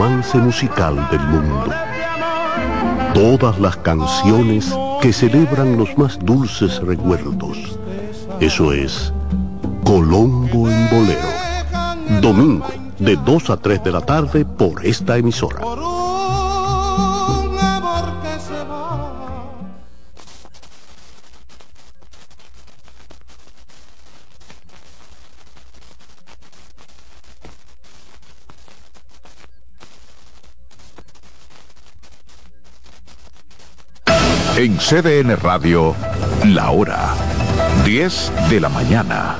romance 0.00 0.38
musical 0.38 0.96
del 1.10 1.20
mundo. 1.20 1.70
Todas 3.12 3.60
las 3.60 3.76
canciones 3.76 4.74
que 5.02 5.12
celebran 5.12 5.76
los 5.76 5.98
más 5.98 6.18
dulces 6.18 6.78
recuerdos. 6.78 7.78
Eso 8.40 8.72
es 8.72 9.12
Colombo 9.84 10.70
en 10.70 10.88
Bolero. 10.88 12.22
Domingo, 12.22 12.66
de 12.98 13.14
2 13.14 13.50
a 13.50 13.58
3 13.58 13.84
de 13.84 13.92
la 13.92 14.00
tarde 14.00 14.46
por 14.46 14.86
esta 14.86 15.18
emisora. 15.18 15.60
En 34.60 34.76
CDN 34.76 35.38
Radio, 35.40 35.96
la 36.44 36.70
hora 36.70 37.14
10 37.86 38.30
de 38.50 38.60
la 38.60 38.68
mañana. 38.68 39.36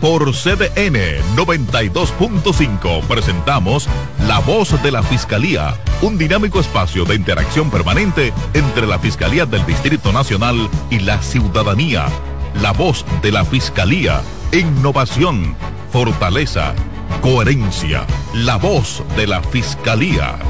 Por 0.00 0.32
CDN 0.32 0.96
92.5 1.36 3.02
presentamos 3.04 3.88
La 4.26 4.40
Voz 4.40 4.82
de 4.82 4.90
la 4.90 5.04
Fiscalía, 5.04 5.76
un 6.02 6.18
dinámico 6.18 6.58
espacio 6.58 7.04
de 7.04 7.14
interacción 7.14 7.70
permanente 7.70 8.32
entre 8.54 8.88
la 8.88 8.98
Fiscalía 8.98 9.46
del 9.46 9.64
Distrito 9.66 10.12
Nacional 10.12 10.68
y 10.90 10.98
la 10.98 11.22
ciudadanía. 11.22 12.06
La 12.60 12.72
Voz 12.72 13.04
de 13.22 13.30
la 13.30 13.44
Fiscalía, 13.44 14.20
innovación, 14.50 15.54
fortaleza, 15.92 16.74
coherencia. 17.20 18.04
La 18.34 18.56
Voz 18.56 19.04
de 19.16 19.28
la 19.28 19.40
Fiscalía. 19.40 20.40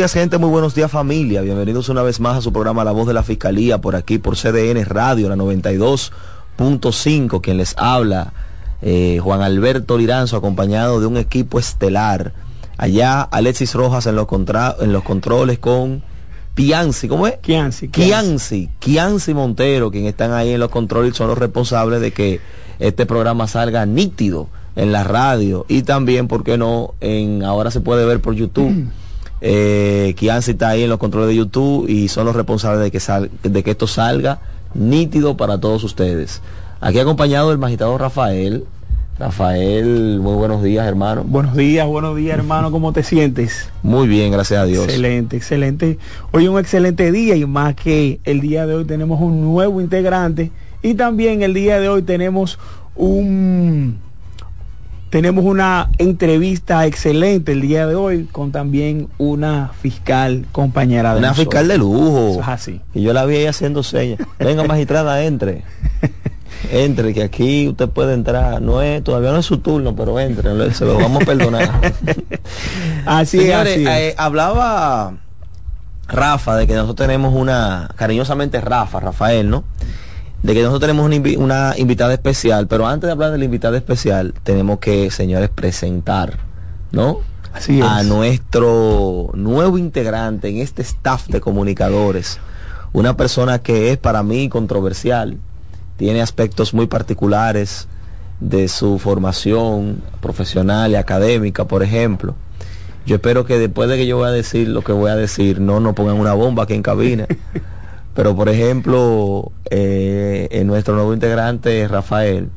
Días 0.00 0.12
gente, 0.14 0.38
muy 0.38 0.48
buenos 0.48 0.74
días 0.74 0.90
familia. 0.90 1.42
Bienvenidos 1.42 1.90
una 1.90 2.02
vez 2.02 2.20
más 2.20 2.38
a 2.38 2.40
su 2.40 2.54
programa 2.54 2.84
La 2.84 2.90
Voz 2.92 3.06
de 3.06 3.12
la 3.12 3.22
Fiscalía 3.22 3.82
por 3.82 3.94
aquí 3.96 4.16
por 4.18 4.34
CDN 4.34 4.82
Radio, 4.86 5.28
la 5.28 5.36
92.5, 5.36 7.42
quien 7.42 7.58
les 7.58 7.74
habla, 7.76 8.32
eh, 8.80 9.18
Juan 9.22 9.42
Alberto 9.42 9.98
Liranzo, 9.98 10.38
acompañado 10.38 11.00
de 11.00 11.06
un 11.06 11.18
equipo 11.18 11.58
estelar. 11.58 12.32
Allá 12.78 13.20
Alexis 13.20 13.74
Rojas 13.74 14.06
en 14.06 14.16
los, 14.16 14.26
contra- 14.26 14.74
en 14.80 14.90
los 14.92 15.02
controles 15.02 15.58
con 15.58 16.02
Pianzi, 16.54 17.06
¿cómo 17.06 17.26
es? 17.26 17.34
Kianci, 17.42 17.88
Kianci, 17.88 18.70
Kianci 18.78 19.34
Montero, 19.34 19.90
quien 19.90 20.06
están 20.06 20.32
ahí 20.32 20.52
en 20.52 20.60
los 20.60 20.70
controles, 20.70 21.14
son 21.14 21.28
los 21.28 21.36
responsables 21.36 22.00
de 22.00 22.10
que 22.12 22.40
este 22.78 23.04
programa 23.04 23.46
salga 23.48 23.84
nítido 23.84 24.48
en 24.76 24.92
la 24.92 25.04
radio 25.04 25.66
y 25.68 25.82
también, 25.82 26.26
¿por 26.26 26.42
qué 26.42 26.56
no? 26.56 26.94
En, 27.02 27.42
ahora 27.44 27.70
se 27.70 27.82
puede 27.82 28.06
ver 28.06 28.22
por 28.22 28.34
YouTube. 28.34 28.88
Eh, 29.40 30.14
Kianci 30.16 30.52
está 30.52 30.68
ahí 30.70 30.82
en 30.82 30.90
los 30.90 30.98
controles 30.98 31.28
de 31.28 31.36
YouTube 31.36 31.88
y 31.88 32.08
son 32.08 32.26
los 32.26 32.36
responsables 32.36 32.82
de 32.82 32.90
que, 32.90 33.00
sal- 33.00 33.30
de 33.42 33.62
que 33.62 33.70
esto 33.70 33.86
salga 33.86 34.40
nítido 34.74 35.36
para 35.36 35.58
todos 35.58 35.82
ustedes. 35.84 36.42
Aquí 36.80 36.98
acompañado 36.98 37.48
del 37.50 37.58
magistrado 37.58 37.96
Rafael. 37.98 38.64
Rafael, 39.18 40.18
muy 40.20 40.34
buenos 40.34 40.62
días, 40.62 40.86
hermano. 40.86 41.24
Buenos 41.24 41.54
días, 41.54 41.86
buenos 41.86 42.16
días, 42.16 42.38
hermano. 42.38 42.70
¿Cómo 42.70 42.92
te 42.94 43.02
sientes? 43.02 43.68
Muy 43.82 44.08
bien, 44.08 44.32
gracias 44.32 44.60
a 44.60 44.64
Dios. 44.64 44.84
Excelente, 44.84 45.36
excelente. 45.36 45.98
Hoy 46.32 46.48
un 46.48 46.58
excelente 46.58 47.12
día 47.12 47.36
y 47.36 47.44
más 47.44 47.74
que 47.74 48.18
el 48.24 48.40
día 48.40 48.64
de 48.66 48.76
hoy 48.76 48.84
tenemos 48.86 49.20
un 49.20 49.42
nuevo 49.42 49.82
integrante 49.82 50.50
y 50.82 50.94
también 50.94 51.42
el 51.42 51.52
día 51.52 51.78
de 51.80 51.90
hoy 51.90 52.00
tenemos 52.02 52.58
un 52.96 53.98
tenemos 55.10 55.44
una 55.44 55.90
entrevista 55.98 56.86
excelente 56.86 57.52
el 57.52 57.60
día 57.60 57.86
de 57.86 57.96
hoy 57.96 58.28
con 58.30 58.52
también 58.52 59.08
una 59.18 59.72
fiscal 59.82 60.46
compañera 60.52 61.12
de 61.12 61.18
Una 61.18 61.28
nosotros. 61.28 61.52
fiscal 61.52 61.68
de 61.68 61.78
lujo. 61.78 62.28
Eso 62.30 62.40
es 62.40 62.48
así. 62.48 62.80
Y 62.94 63.02
yo 63.02 63.12
la 63.12 63.24
vi 63.26 63.36
ahí 63.36 63.46
haciendo 63.46 63.82
señas. 63.82 64.20
Venga, 64.38 64.62
magistrada, 64.64 65.22
entre. 65.24 65.64
Entre, 66.70 67.12
que 67.14 67.22
aquí 67.24 67.68
usted 67.68 67.88
puede 67.88 68.14
entrar. 68.14 68.62
No 68.62 68.82
es, 68.82 69.02
todavía 69.02 69.32
no 69.32 69.38
es 69.38 69.46
su 69.46 69.58
turno, 69.58 69.96
pero 69.96 70.20
entre, 70.20 70.72
se 70.74 70.84
lo 70.84 70.96
vamos 70.96 71.22
a 71.22 71.26
perdonar. 71.26 71.70
Así 73.06 73.38
Señores, 73.40 73.78
es, 73.78 73.86
así 73.86 74.02
eh, 74.02 74.14
hablaba 74.16 75.14
Rafa 76.06 76.56
de 76.56 76.66
que 76.66 76.74
nosotros 76.74 76.96
tenemos 77.06 77.34
una, 77.34 77.88
cariñosamente 77.96 78.60
Rafa, 78.60 79.00
Rafael, 79.00 79.48
¿no? 79.48 79.64
De 80.42 80.54
que 80.54 80.62
nosotros 80.62 80.80
tenemos 80.80 81.06
una, 81.06 81.38
una 81.38 81.74
invitada 81.76 82.14
especial, 82.14 82.66
pero 82.66 82.86
antes 82.86 83.08
de 83.08 83.12
hablar 83.12 83.30
de 83.32 83.38
la 83.38 83.44
invitada 83.44 83.76
especial, 83.76 84.34
tenemos 84.42 84.78
que, 84.78 85.10
señores, 85.10 85.50
presentar, 85.50 86.38
¿no? 86.92 87.18
Así 87.52 87.80
A 87.82 88.00
es. 88.00 88.06
nuestro 88.06 89.30
nuevo 89.34 89.76
integrante 89.76 90.48
en 90.48 90.58
este 90.58 90.82
staff 90.82 91.26
de 91.28 91.40
comunicadores, 91.40 92.38
una 92.92 93.16
persona 93.16 93.58
que 93.58 93.90
es 93.90 93.98
para 93.98 94.22
mí 94.22 94.48
controversial, 94.48 95.36
tiene 95.96 96.22
aspectos 96.22 96.72
muy 96.72 96.86
particulares 96.86 97.86
de 98.40 98.68
su 98.68 98.98
formación 98.98 100.02
profesional 100.20 100.92
y 100.92 100.94
académica, 100.94 101.66
por 101.66 101.82
ejemplo. 101.82 102.34
Yo 103.04 103.16
espero 103.16 103.44
que 103.44 103.58
después 103.58 103.88
de 103.88 103.96
que 103.96 104.06
yo 104.06 104.18
voy 104.18 104.28
a 104.28 104.32
decir 104.32 104.68
lo 104.68 104.82
que 104.82 104.92
voy 104.92 105.10
a 105.10 105.16
decir, 105.16 105.60
no 105.60 105.80
nos 105.80 105.94
pongan 105.94 106.16
una 106.16 106.32
bomba 106.32 106.62
aquí 106.64 106.74
en 106.74 106.82
cabina. 106.82 107.26
Pero, 108.14 108.34
por 108.34 108.48
ejemplo, 108.48 109.52
eh, 109.70 110.48
en 110.50 110.66
nuestro 110.66 110.94
nuevo 110.94 111.14
integrante, 111.14 111.86
Rafael, 111.88 112.48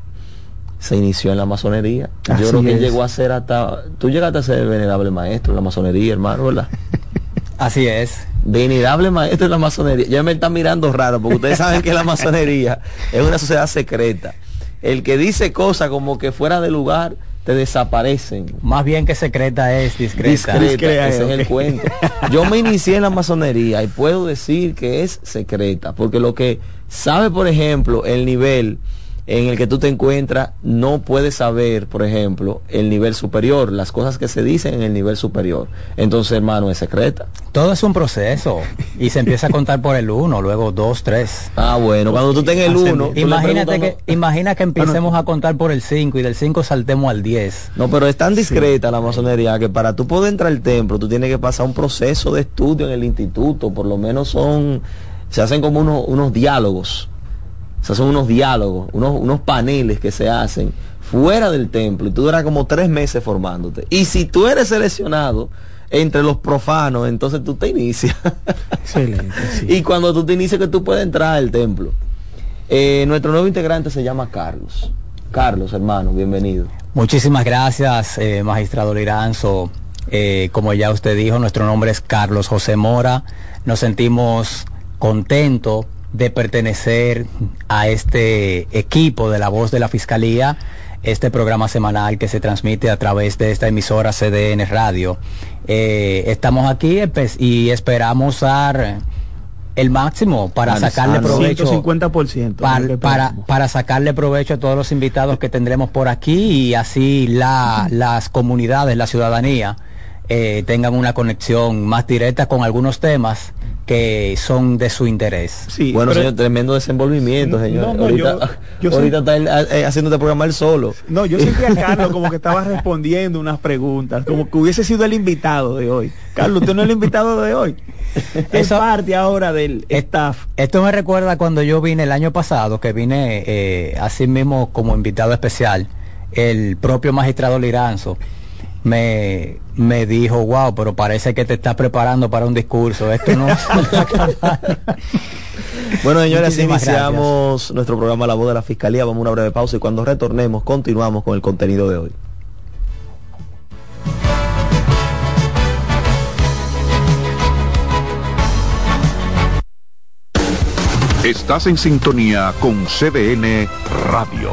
se 0.78 0.96
inició 0.96 1.32
en 1.32 1.38
la 1.38 1.46
masonería. 1.46 2.10
Así 2.28 2.42
yo 2.42 2.50
creo 2.50 2.62
que 2.62 2.74
es. 2.74 2.80
llegó 2.80 3.02
a 3.02 3.08
ser 3.08 3.32
hasta... 3.32 3.84
Tú 3.98 4.10
llegaste 4.10 4.38
a 4.38 4.42
ser 4.42 4.66
venerable 4.66 5.10
maestro 5.10 5.52
en 5.52 5.56
la 5.56 5.62
masonería, 5.62 6.12
hermano, 6.12 6.44
¿verdad? 6.44 6.68
Así 7.58 7.86
es. 7.86 8.26
Venerable 8.44 9.10
maestro 9.10 9.46
en 9.46 9.50
la 9.52 9.58
masonería. 9.58 10.06
Ya 10.06 10.22
me 10.22 10.32
están 10.32 10.52
mirando 10.52 10.92
raro, 10.92 11.20
porque 11.20 11.36
ustedes 11.36 11.58
saben 11.58 11.82
que 11.82 11.94
la 11.94 12.04
masonería 12.04 12.80
es 13.12 13.22
una 13.22 13.38
sociedad 13.38 13.66
secreta. 13.66 14.34
El 14.82 15.02
que 15.02 15.16
dice 15.16 15.52
cosas 15.52 15.88
como 15.88 16.18
que 16.18 16.32
fuera 16.32 16.60
de 16.60 16.70
lugar, 16.70 17.16
te 17.44 17.54
desaparecen. 17.54 18.46
Más 18.62 18.84
bien 18.84 19.04
que 19.04 19.14
secreta 19.14 19.78
es 19.78 19.98
discreta. 19.98 20.30
Discreta, 20.30 20.60
Discreta, 20.60 21.08
ese 21.08 21.24
es 21.24 21.38
el 21.40 21.46
cuento. 21.46 21.82
Yo 22.30 22.44
me 22.46 22.58
inicié 22.58 22.96
en 22.96 23.02
la 23.02 23.10
masonería 23.10 23.82
y 23.82 23.86
puedo 23.86 24.26
decir 24.26 24.74
que 24.74 25.02
es 25.02 25.20
secreta, 25.22 25.94
porque 25.94 26.20
lo 26.20 26.34
que 26.34 26.60
sabe, 26.88 27.30
por 27.30 27.46
ejemplo, 27.46 28.04
el 28.04 28.24
nivel 28.24 28.78
en 29.26 29.48
el 29.48 29.56
que 29.56 29.66
tú 29.66 29.78
te 29.78 29.88
encuentras, 29.88 30.50
no 30.62 31.00
puedes 31.00 31.36
saber, 31.36 31.86
por 31.86 32.02
ejemplo, 32.02 32.60
el 32.68 32.90
nivel 32.90 33.14
superior, 33.14 33.72
las 33.72 33.90
cosas 33.90 34.18
que 34.18 34.28
se 34.28 34.42
dicen 34.42 34.74
en 34.74 34.82
el 34.82 34.92
nivel 34.92 35.16
superior. 35.16 35.68
Entonces, 35.96 36.32
hermano, 36.32 36.70
es 36.70 36.78
secreta. 36.78 37.26
Todo 37.52 37.72
es 37.72 37.82
un 37.82 37.94
proceso 37.94 38.60
y 38.98 39.10
se 39.10 39.20
empieza 39.20 39.46
a 39.46 39.50
contar 39.50 39.80
por 39.80 39.96
el 39.96 40.10
uno, 40.10 40.42
luego 40.42 40.72
dos, 40.72 41.02
tres. 41.02 41.50
Ah, 41.56 41.78
bueno, 41.80 42.12
cuando 42.12 42.34
tú 42.34 42.42
tengas 42.42 42.66
el 42.66 42.74
Ascendente. 42.74 43.20
1, 43.22 43.26
Imagínate 43.26 43.80
que, 43.80 43.96
imagina 44.12 44.54
que 44.54 44.62
empecemos 44.64 45.14
a 45.14 45.22
contar 45.24 45.56
por 45.56 45.72
el 45.72 45.80
5 45.80 46.18
y 46.18 46.22
del 46.22 46.34
5 46.34 46.62
saltemos 46.62 47.10
al 47.10 47.22
10. 47.22 47.72
No, 47.76 47.88
pero 47.88 48.06
es 48.06 48.16
tan 48.16 48.34
discreta 48.34 48.90
la 48.90 49.00
masonería 49.00 49.58
que 49.58 49.70
para 49.70 49.96
tú 49.96 50.06
poder 50.06 50.32
entrar 50.32 50.52
al 50.52 50.60
templo, 50.60 50.98
tú 50.98 51.08
tienes 51.08 51.30
que 51.30 51.38
pasar 51.38 51.64
un 51.64 51.72
proceso 51.72 52.32
de 52.32 52.42
estudio 52.42 52.86
en 52.86 52.92
el 52.92 53.04
instituto, 53.04 53.70
por 53.70 53.86
lo 53.86 53.96
menos 53.96 54.28
son, 54.28 54.82
se 55.30 55.40
hacen 55.40 55.62
como 55.62 55.80
unos, 55.80 56.04
unos 56.06 56.32
diálogos, 56.32 57.08
se 57.84 57.92
hacen 57.92 58.06
unos 58.06 58.26
diálogos, 58.26 58.88
unos, 58.92 59.20
unos 59.20 59.40
paneles 59.40 60.00
que 60.00 60.10
se 60.10 60.30
hacen 60.30 60.72
fuera 61.02 61.50
del 61.50 61.68
templo 61.68 62.08
y 62.08 62.12
tú 62.12 62.22
duras 62.22 62.42
como 62.42 62.66
tres 62.66 62.88
meses 62.88 63.22
formándote. 63.22 63.86
Y 63.90 64.06
si 64.06 64.24
tú 64.24 64.46
eres 64.46 64.68
seleccionado 64.68 65.50
entre 65.90 66.22
los 66.22 66.38
profanos, 66.38 67.06
entonces 67.06 67.44
tú 67.44 67.56
te 67.56 67.68
inicias. 67.68 68.16
Excelente, 68.70 69.34
sí. 69.52 69.66
Y 69.68 69.82
cuando 69.82 70.14
tú 70.14 70.24
te 70.24 70.32
inicias 70.32 70.58
que 70.58 70.66
tú 70.66 70.82
puedes 70.82 71.02
entrar 71.02 71.36
al 71.36 71.50
templo. 71.50 71.92
Eh, 72.70 73.04
nuestro 73.06 73.32
nuevo 73.32 73.46
integrante 73.46 73.90
se 73.90 74.02
llama 74.02 74.30
Carlos. 74.30 74.90
Carlos, 75.30 75.74
hermano, 75.74 76.12
bienvenido. 76.12 76.66
Muchísimas 76.94 77.44
gracias, 77.44 78.16
eh, 78.16 78.42
magistrado 78.42 78.94
Liranzo. 78.94 79.70
Eh, 80.10 80.48
como 80.52 80.72
ya 80.72 80.90
usted 80.90 81.14
dijo, 81.18 81.38
nuestro 81.38 81.66
nombre 81.66 81.90
es 81.90 82.00
Carlos 82.00 82.48
José 82.48 82.76
Mora. 82.76 83.24
Nos 83.66 83.80
sentimos 83.80 84.64
contentos 84.98 85.84
de 86.14 86.30
pertenecer 86.30 87.26
a 87.68 87.88
este 87.88 88.68
equipo 88.78 89.30
de 89.30 89.38
la 89.40 89.48
voz 89.48 89.70
de 89.72 89.80
la 89.80 89.88
Fiscalía, 89.88 90.56
este 91.02 91.30
programa 91.30 91.68
semanal 91.68 92.16
que 92.18 92.28
se 92.28 92.40
transmite 92.40 92.88
a 92.88 92.96
través 92.96 93.36
de 93.36 93.50
esta 93.50 93.66
emisora 93.68 94.12
CDN 94.12 94.64
Radio. 94.70 95.18
Eh, 95.66 96.24
estamos 96.28 96.70
aquí 96.70 97.00
y 97.38 97.70
esperamos 97.70 98.40
dar 98.40 98.98
el 99.76 99.90
máximo 99.90 100.50
para 100.50 100.74
Ah, 100.74 100.78
sacarle 100.80 101.20
provecho. 101.20 101.66
150%. 101.66 102.54
Par- 102.62 102.82
lo 102.82 102.88
que 102.88 102.96
para, 102.98 103.24
esperamos. 103.24 103.46
para 103.46 103.66
sacarle 103.68 104.14
provecho 104.14 104.54
a 104.54 104.58
todos 104.58 104.76
los 104.76 104.92
invitados 104.92 105.38
que 105.40 105.48
tendremos 105.48 105.90
por 105.90 106.06
aquí 106.08 106.68
y 106.68 106.74
así 106.74 107.26
la, 107.28 107.88
las 107.90 108.28
comunidades, 108.28 108.96
la 108.96 109.08
ciudadanía, 109.08 109.76
eh, 110.28 110.62
tengan 110.64 110.94
una 110.94 111.12
conexión 111.12 111.84
más 111.84 112.06
directa 112.06 112.46
con 112.46 112.62
algunos 112.62 113.00
temas 113.00 113.52
que 113.86 114.34
son 114.38 114.78
de 114.78 114.88
su 114.88 115.06
interés. 115.06 115.66
Sí, 115.68 115.92
bueno, 115.92 116.10
pero- 116.12 116.22
señor, 116.22 116.36
tremendo 116.36 116.72
desenvolvimiento, 116.74 117.58
No, 117.58 117.64
señor. 117.64 117.94
no, 117.96 118.02
ahorita 118.04 118.38
yo- 118.80 118.90
yo 118.90 118.96
ahorita 118.96 119.18
está 119.18 119.36
él, 119.36 119.46
eh, 119.70 119.84
haciendo 119.84 120.08
este 120.10 120.18
programa 120.18 120.46
él 120.46 120.54
solo. 120.54 120.94
No, 121.08 121.26
yo 121.26 121.38
sentí 121.38 121.64
a 121.64 121.74
Carlos 121.74 122.10
como 122.10 122.30
que 122.30 122.36
estaba 122.36 122.64
respondiendo 122.64 123.38
unas 123.38 123.58
preguntas, 123.58 124.24
como 124.24 124.48
que 124.48 124.56
hubiese 124.56 124.84
sido 124.84 125.04
el 125.04 125.12
invitado 125.12 125.76
de 125.76 125.90
hoy. 125.90 126.12
Carlos, 126.34 126.62
usted 126.62 126.74
no 126.74 126.82
es 126.82 126.86
el 126.86 126.92
invitado 126.92 127.40
de 127.42 127.54
hoy. 127.54 127.76
Es 128.14 128.46
Eso- 128.52 128.78
parte 128.78 129.14
ahora 129.16 129.52
del 129.52 129.84
staff. 129.88 130.46
Esto 130.56 130.82
me 130.82 130.90
recuerda 130.92 131.36
cuando 131.36 131.62
yo 131.62 131.80
vine 131.80 132.04
el 132.04 132.12
año 132.12 132.32
pasado, 132.32 132.80
que 132.80 132.92
vine 132.92 133.42
eh, 133.46 133.96
así 134.00 134.26
mismo 134.26 134.70
como 134.72 134.94
invitado 134.94 135.32
especial, 135.32 135.88
el 136.32 136.76
propio 136.76 137.12
magistrado 137.12 137.58
Liranzo 137.58 138.16
me, 138.84 139.58
me 139.74 140.06
dijo, 140.06 140.46
wow, 140.46 140.74
pero 140.74 140.94
parece 140.94 141.34
que 141.34 141.44
te 141.44 141.54
estás 141.54 141.74
preparando 141.74 142.30
para 142.30 142.46
un 142.46 142.54
discurso. 142.54 143.10
Esto 143.12 143.34
no 143.34 143.46
Bueno, 146.04 146.20
señores, 146.20 146.48
así 146.48 146.62
iniciamos 146.62 147.72
nuestro 147.72 147.96
programa 147.96 148.26
La 148.26 148.34
Voz 148.34 148.48
de 148.48 148.54
la 148.54 148.62
Fiscalía. 148.62 149.04
Vamos 149.04 149.18
a 149.18 149.22
una 149.22 149.30
breve 149.30 149.50
pausa 149.50 149.76
y 149.76 149.80
cuando 149.80 150.04
retornemos 150.04 150.62
continuamos 150.62 151.24
con 151.24 151.34
el 151.34 151.40
contenido 151.40 151.88
de 151.88 151.96
hoy. 151.96 152.12
Estás 161.24 161.66
en 161.66 161.78
sintonía 161.78 162.52
con 162.60 162.84
CDN 162.84 163.66
Radio. 164.10 164.52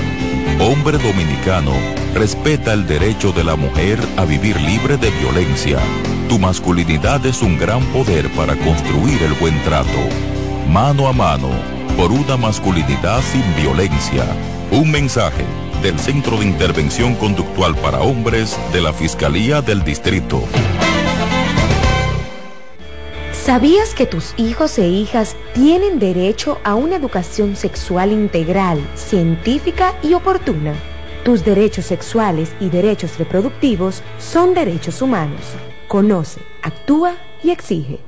Hombre 0.60 0.98
dominicano, 0.98 1.72
respeta 2.14 2.72
el 2.72 2.86
derecho 2.86 3.32
de 3.32 3.42
la 3.42 3.56
mujer 3.56 3.98
a 4.16 4.24
vivir 4.24 4.60
libre 4.60 4.96
de 4.96 5.10
violencia. 5.10 5.78
Tu 6.28 6.38
masculinidad 6.38 7.26
es 7.26 7.42
un 7.42 7.58
gran 7.58 7.82
poder 7.86 8.30
para 8.34 8.54
construir 8.54 9.20
el 9.22 9.32
buen 9.34 9.60
trato. 9.64 9.88
Mano 10.70 11.08
a 11.08 11.12
mano, 11.12 11.50
por 11.96 12.12
una 12.12 12.36
masculinidad 12.36 13.20
sin 13.22 13.44
violencia. 13.56 14.24
Un 14.70 14.90
mensaje 14.92 15.44
del 15.84 16.00
Centro 16.00 16.38
de 16.38 16.46
Intervención 16.46 17.14
Conductual 17.14 17.76
para 17.76 18.00
Hombres 18.00 18.58
de 18.72 18.80
la 18.80 18.94
Fiscalía 18.94 19.60
del 19.60 19.84
Distrito. 19.84 20.42
¿Sabías 23.32 23.94
que 23.94 24.06
tus 24.06 24.32
hijos 24.38 24.78
e 24.78 24.88
hijas 24.88 25.36
tienen 25.52 25.98
derecho 25.98 26.58
a 26.64 26.74
una 26.74 26.96
educación 26.96 27.54
sexual 27.54 28.12
integral, 28.12 28.80
científica 28.94 29.94
y 30.02 30.14
oportuna? 30.14 30.72
Tus 31.22 31.44
derechos 31.44 31.84
sexuales 31.84 32.54
y 32.60 32.70
derechos 32.70 33.18
reproductivos 33.18 34.02
son 34.18 34.54
derechos 34.54 35.02
humanos. 35.02 35.42
Conoce, 35.86 36.40
actúa 36.62 37.14
y 37.42 37.50
exige. 37.50 38.00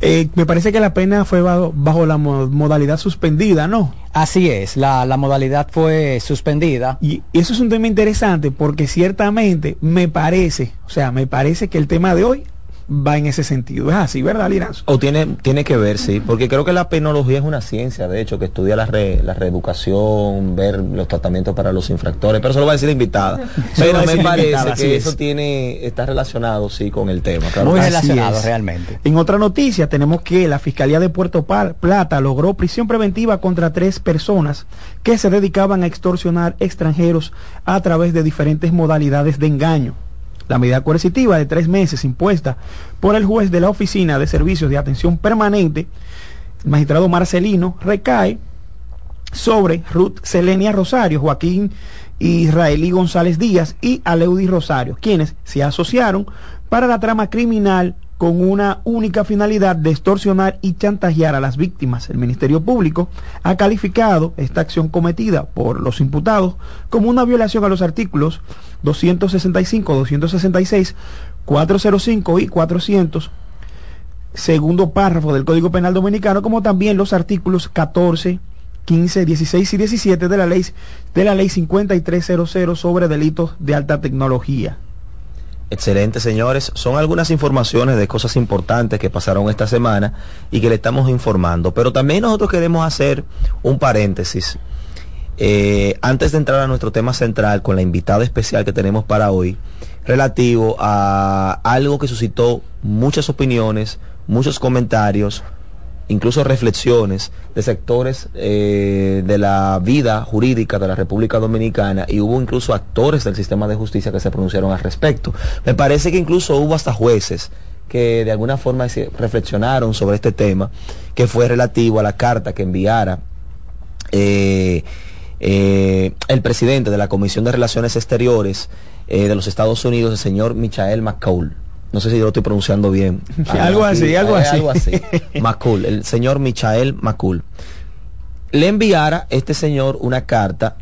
Eh, 0.00 0.28
me 0.34 0.46
parece 0.46 0.72
que 0.72 0.80
la 0.80 0.94
pena 0.94 1.24
fue 1.24 1.40
bajo, 1.42 1.72
bajo 1.74 2.06
la 2.06 2.16
mo- 2.16 2.46
modalidad 2.48 2.96
suspendida, 2.98 3.66
¿no? 3.68 3.94
Así 4.12 4.50
es, 4.50 4.76
la, 4.76 5.04
la 5.04 5.16
modalidad 5.16 5.68
fue 5.70 6.18
suspendida. 6.20 6.98
Y 7.00 7.22
eso 7.32 7.52
es 7.52 7.60
un 7.60 7.68
tema 7.68 7.86
interesante 7.86 8.50
porque 8.50 8.86
ciertamente 8.86 9.76
me 9.80 10.08
parece, 10.08 10.72
o 10.86 10.90
sea, 10.90 11.12
me 11.12 11.26
parece 11.26 11.68
que 11.68 11.78
el 11.78 11.86
tema 11.86 12.14
de 12.14 12.24
hoy 12.24 12.44
va 12.88 13.16
en 13.16 13.26
ese 13.26 13.42
sentido. 13.42 13.90
Es 13.90 13.96
así, 13.96 14.22
¿verdad, 14.22 14.48
Liranzo? 14.48 14.82
O 14.86 14.98
tiene, 14.98 15.26
tiene 15.42 15.64
que 15.64 15.76
ver, 15.76 15.98
sí, 15.98 16.20
porque 16.20 16.48
creo 16.48 16.64
que 16.64 16.72
la 16.72 16.88
penología 16.88 17.38
es 17.38 17.44
una 17.44 17.60
ciencia, 17.60 18.06
de 18.08 18.20
hecho, 18.20 18.38
que 18.38 18.44
estudia 18.44 18.76
la, 18.76 18.86
re- 18.86 19.20
la 19.24 19.34
reeducación, 19.34 20.56
ver 20.56 20.78
los 20.78 21.08
tratamientos 21.08 21.54
para 21.54 21.72
los 21.72 21.90
infractores, 21.90 22.40
pero 22.40 22.50
eso 22.52 22.60
lo 22.60 22.66
va 22.66 22.72
a 22.72 22.74
decir 22.74 22.88
la 22.88 22.92
invitada. 22.92 23.40
Pero 23.76 24.00
me 24.06 24.16
parece 24.18 24.48
invitada, 24.50 24.74
que 24.74 24.96
es. 24.96 25.06
eso 25.06 25.16
tiene, 25.16 25.84
está 25.84 26.06
relacionado, 26.06 26.68
sí, 26.70 26.90
con 26.90 27.08
el 27.10 27.22
tema. 27.22 27.46
claro. 27.52 27.70
Muy 27.70 27.80
Así 27.80 27.88
relacionado 27.88 28.38
es. 28.38 28.44
realmente. 28.44 28.98
En 29.04 29.16
otra 29.16 29.38
noticia 29.38 29.88
tenemos 29.88 30.22
que 30.22 30.46
la 30.48 30.58
Fiscalía 30.58 31.00
de 31.00 31.08
Puerto 31.08 31.44
Plata 31.44 32.20
logró 32.20 32.54
prisión 32.54 32.86
preventiva 32.86 33.40
contra 33.40 33.72
tres 33.72 34.00
personas 34.00 34.66
que 35.02 35.18
se 35.18 35.30
dedicaban 35.30 35.82
a 35.82 35.86
extorsionar 35.86 36.56
extranjeros 36.60 37.32
a 37.64 37.80
través 37.80 38.12
de 38.12 38.22
diferentes 38.22 38.72
modalidades 38.72 39.38
de 39.38 39.46
engaño. 39.48 39.94
La 40.48 40.58
medida 40.58 40.82
coercitiva 40.82 41.38
de 41.38 41.46
tres 41.46 41.68
meses 41.68 42.04
impuesta 42.04 42.56
por 43.00 43.16
el 43.16 43.24
juez 43.24 43.50
de 43.50 43.60
la 43.60 43.70
Oficina 43.70 44.18
de 44.18 44.26
Servicios 44.26 44.70
de 44.70 44.78
Atención 44.78 45.18
Permanente, 45.18 45.86
magistrado 46.64 47.08
Marcelino, 47.08 47.76
recae 47.80 48.38
sobre 49.32 49.82
Ruth 49.92 50.20
Selenia 50.22 50.72
Rosario, 50.72 51.20
Joaquín 51.20 51.72
Israelí 52.18 52.90
González 52.90 53.38
Díaz 53.38 53.76
y 53.80 54.00
Aleudi 54.04 54.46
Rosario, 54.46 54.96
quienes 55.00 55.34
se 55.44 55.62
asociaron 55.62 56.26
para 56.68 56.86
la 56.86 56.98
trama 56.98 57.28
criminal 57.28 57.94
con 58.18 58.40
una 58.40 58.80
única 58.84 59.24
finalidad 59.24 59.76
de 59.76 59.90
extorsionar 59.90 60.58
y 60.62 60.74
chantajear 60.74 61.34
a 61.34 61.40
las 61.40 61.56
víctimas. 61.56 62.08
El 62.08 62.18
Ministerio 62.18 62.62
Público 62.62 63.08
ha 63.42 63.56
calificado 63.56 64.32
esta 64.36 64.62
acción 64.62 64.88
cometida 64.88 65.44
por 65.44 65.80
los 65.80 66.00
imputados 66.00 66.54
como 66.88 67.10
una 67.10 67.24
violación 67.24 67.64
a 67.64 67.68
los 67.68 67.82
artículos 67.82 68.40
265, 68.82 69.94
266, 69.94 70.94
405 71.44 72.38
y 72.38 72.48
400 72.48 73.30
segundo 74.36 74.90
párrafo 74.90 75.32
del 75.32 75.44
Código 75.44 75.70
Penal 75.70 75.94
Dominicano, 75.94 76.42
como 76.42 76.62
también 76.62 76.96
los 76.96 77.12
artículos 77.12 77.68
14, 77.68 78.38
15, 78.84 79.24
16 79.24 79.74
y 79.74 79.76
17 79.78 80.28
de 80.28 80.36
la 80.36 80.46
ley 80.46 80.64
de 81.14 81.24
la 81.24 81.34
ley 81.34 81.48
5300 81.48 82.78
sobre 82.78 83.08
delitos 83.08 83.54
de 83.58 83.74
alta 83.74 84.00
tecnología. 84.00 84.78
Excelente, 85.68 86.20
señores. 86.20 86.70
Son 86.74 86.96
algunas 86.96 87.30
informaciones 87.30 87.96
de 87.96 88.06
cosas 88.06 88.36
importantes 88.36 89.00
que 89.00 89.10
pasaron 89.10 89.50
esta 89.50 89.66
semana 89.66 90.14
y 90.50 90.60
que 90.60 90.68
le 90.68 90.76
estamos 90.76 91.10
informando. 91.10 91.74
Pero 91.74 91.92
también 91.92 92.22
nosotros 92.22 92.50
queremos 92.50 92.86
hacer 92.86 93.24
un 93.62 93.78
paréntesis. 93.78 94.58
Eh, 95.38 95.98
antes 96.02 96.32
de 96.32 96.38
entrar 96.38 96.60
a 96.60 96.66
nuestro 96.66 96.92
tema 96.92 97.12
central 97.12 97.62
con 97.62 97.76
la 97.76 97.82
invitada 97.82 98.24
especial 98.24 98.64
que 98.64 98.72
tenemos 98.72 99.04
para 99.04 99.32
hoy, 99.32 99.58
relativo 100.04 100.76
a 100.78 101.60
algo 101.64 101.98
que 101.98 102.08
suscitó 102.08 102.62
muchas 102.82 103.28
opiniones, 103.28 103.98
muchos 104.28 104.58
comentarios, 104.58 105.42
incluso 106.08 106.44
reflexiones 106.44 107.32
de 107.54 107.62
sectores 107.62 108.28
eh, 108.34 109.22
de 109.24 109.38
la 109.38 109.80
vida 109.82 110.22
jurídica 110.22 110.78
de 110.78 110.88
la 110.88 110.94
República 110.94 111.38
Dominicana 111.38 112.06
y 112.08 112.20
hubo 112.20 112.40
incluso 112.40 112.74
actores 112.74 113.24
del 113.24 113.34
sistema 113.34 113.66
de 113.66 113.74
justicia 113.74 114.12
que 114.12 114.20
se 114.20 114.30
pronunciaron 114.30 114.72
al 114.72 114.80
respecto. 114.80 115.34
Me 115.64 115.74
parece 115.74 116.12
que 116.12 116.18
incluso 116.18 116.56
hubo 116.56 116.74
hasta 116.74 116.92
jueces 116.92 117.50
que 117.88 118.24
de 118.24 118.32
alguna 118.32 118.56
forma 118.56 118.86
reflexionaron 119.18 119.94
sobre 119.94 120.16
este 120.16 120.32
tema, 120.32 120.70
que 121.14 121.26
fue 121.26 121.48
relativo 121.48 122.00
a 122.00 122.02
la 122.02 122.16
carta 122.16 122.52
que 122.52 122.62
enviara 122.62 123.20
eh, 124.12 124.82
eh, 125.40 126.12
el 126.28 126.42
presidente 126.42 126.90
de 126.90 126.98
la 126.98 127.08
Comisión 127.08 127.44
de 127.44 127.52
Relaciones 127.52 127.96
Exteriores 127.96 128.70
eh, 129.08 129.28
de 129.28 129.34
los 129.34 129.46
Estados 129.46 129.84
Unidos, 129.84 130.12
el 130.12 130.18
señor 130.18 130.54
Michael 130.54 131.02
McCall. 131.02 131.54
No 131.92 132.00
sé 132.00 132.10
si 132.10 132.16
yo 132.18 132.22
lo 132.22 132.28
estoy 132.28 132.42
pronunciando 132.42 132.90
bien. 132.90 133.22
Algo 133.48 133.84
así, 133.84 134.14
algo 134.16 134.36
así. 134.36 134.48
Algo 134.56 134.70
así. 134.70 134.92
McCall, 135.40 135.84
el 135.84 136.04
señor 136.04 136.38
Michael 136.38 136.94
McCall. 137.00 137.42
Le 138.52 138.68
enviara 138.68 139.26
este 139.30 139.54
señor 139.54 139.98
una 140.00 140.26
carta 140.26 140.76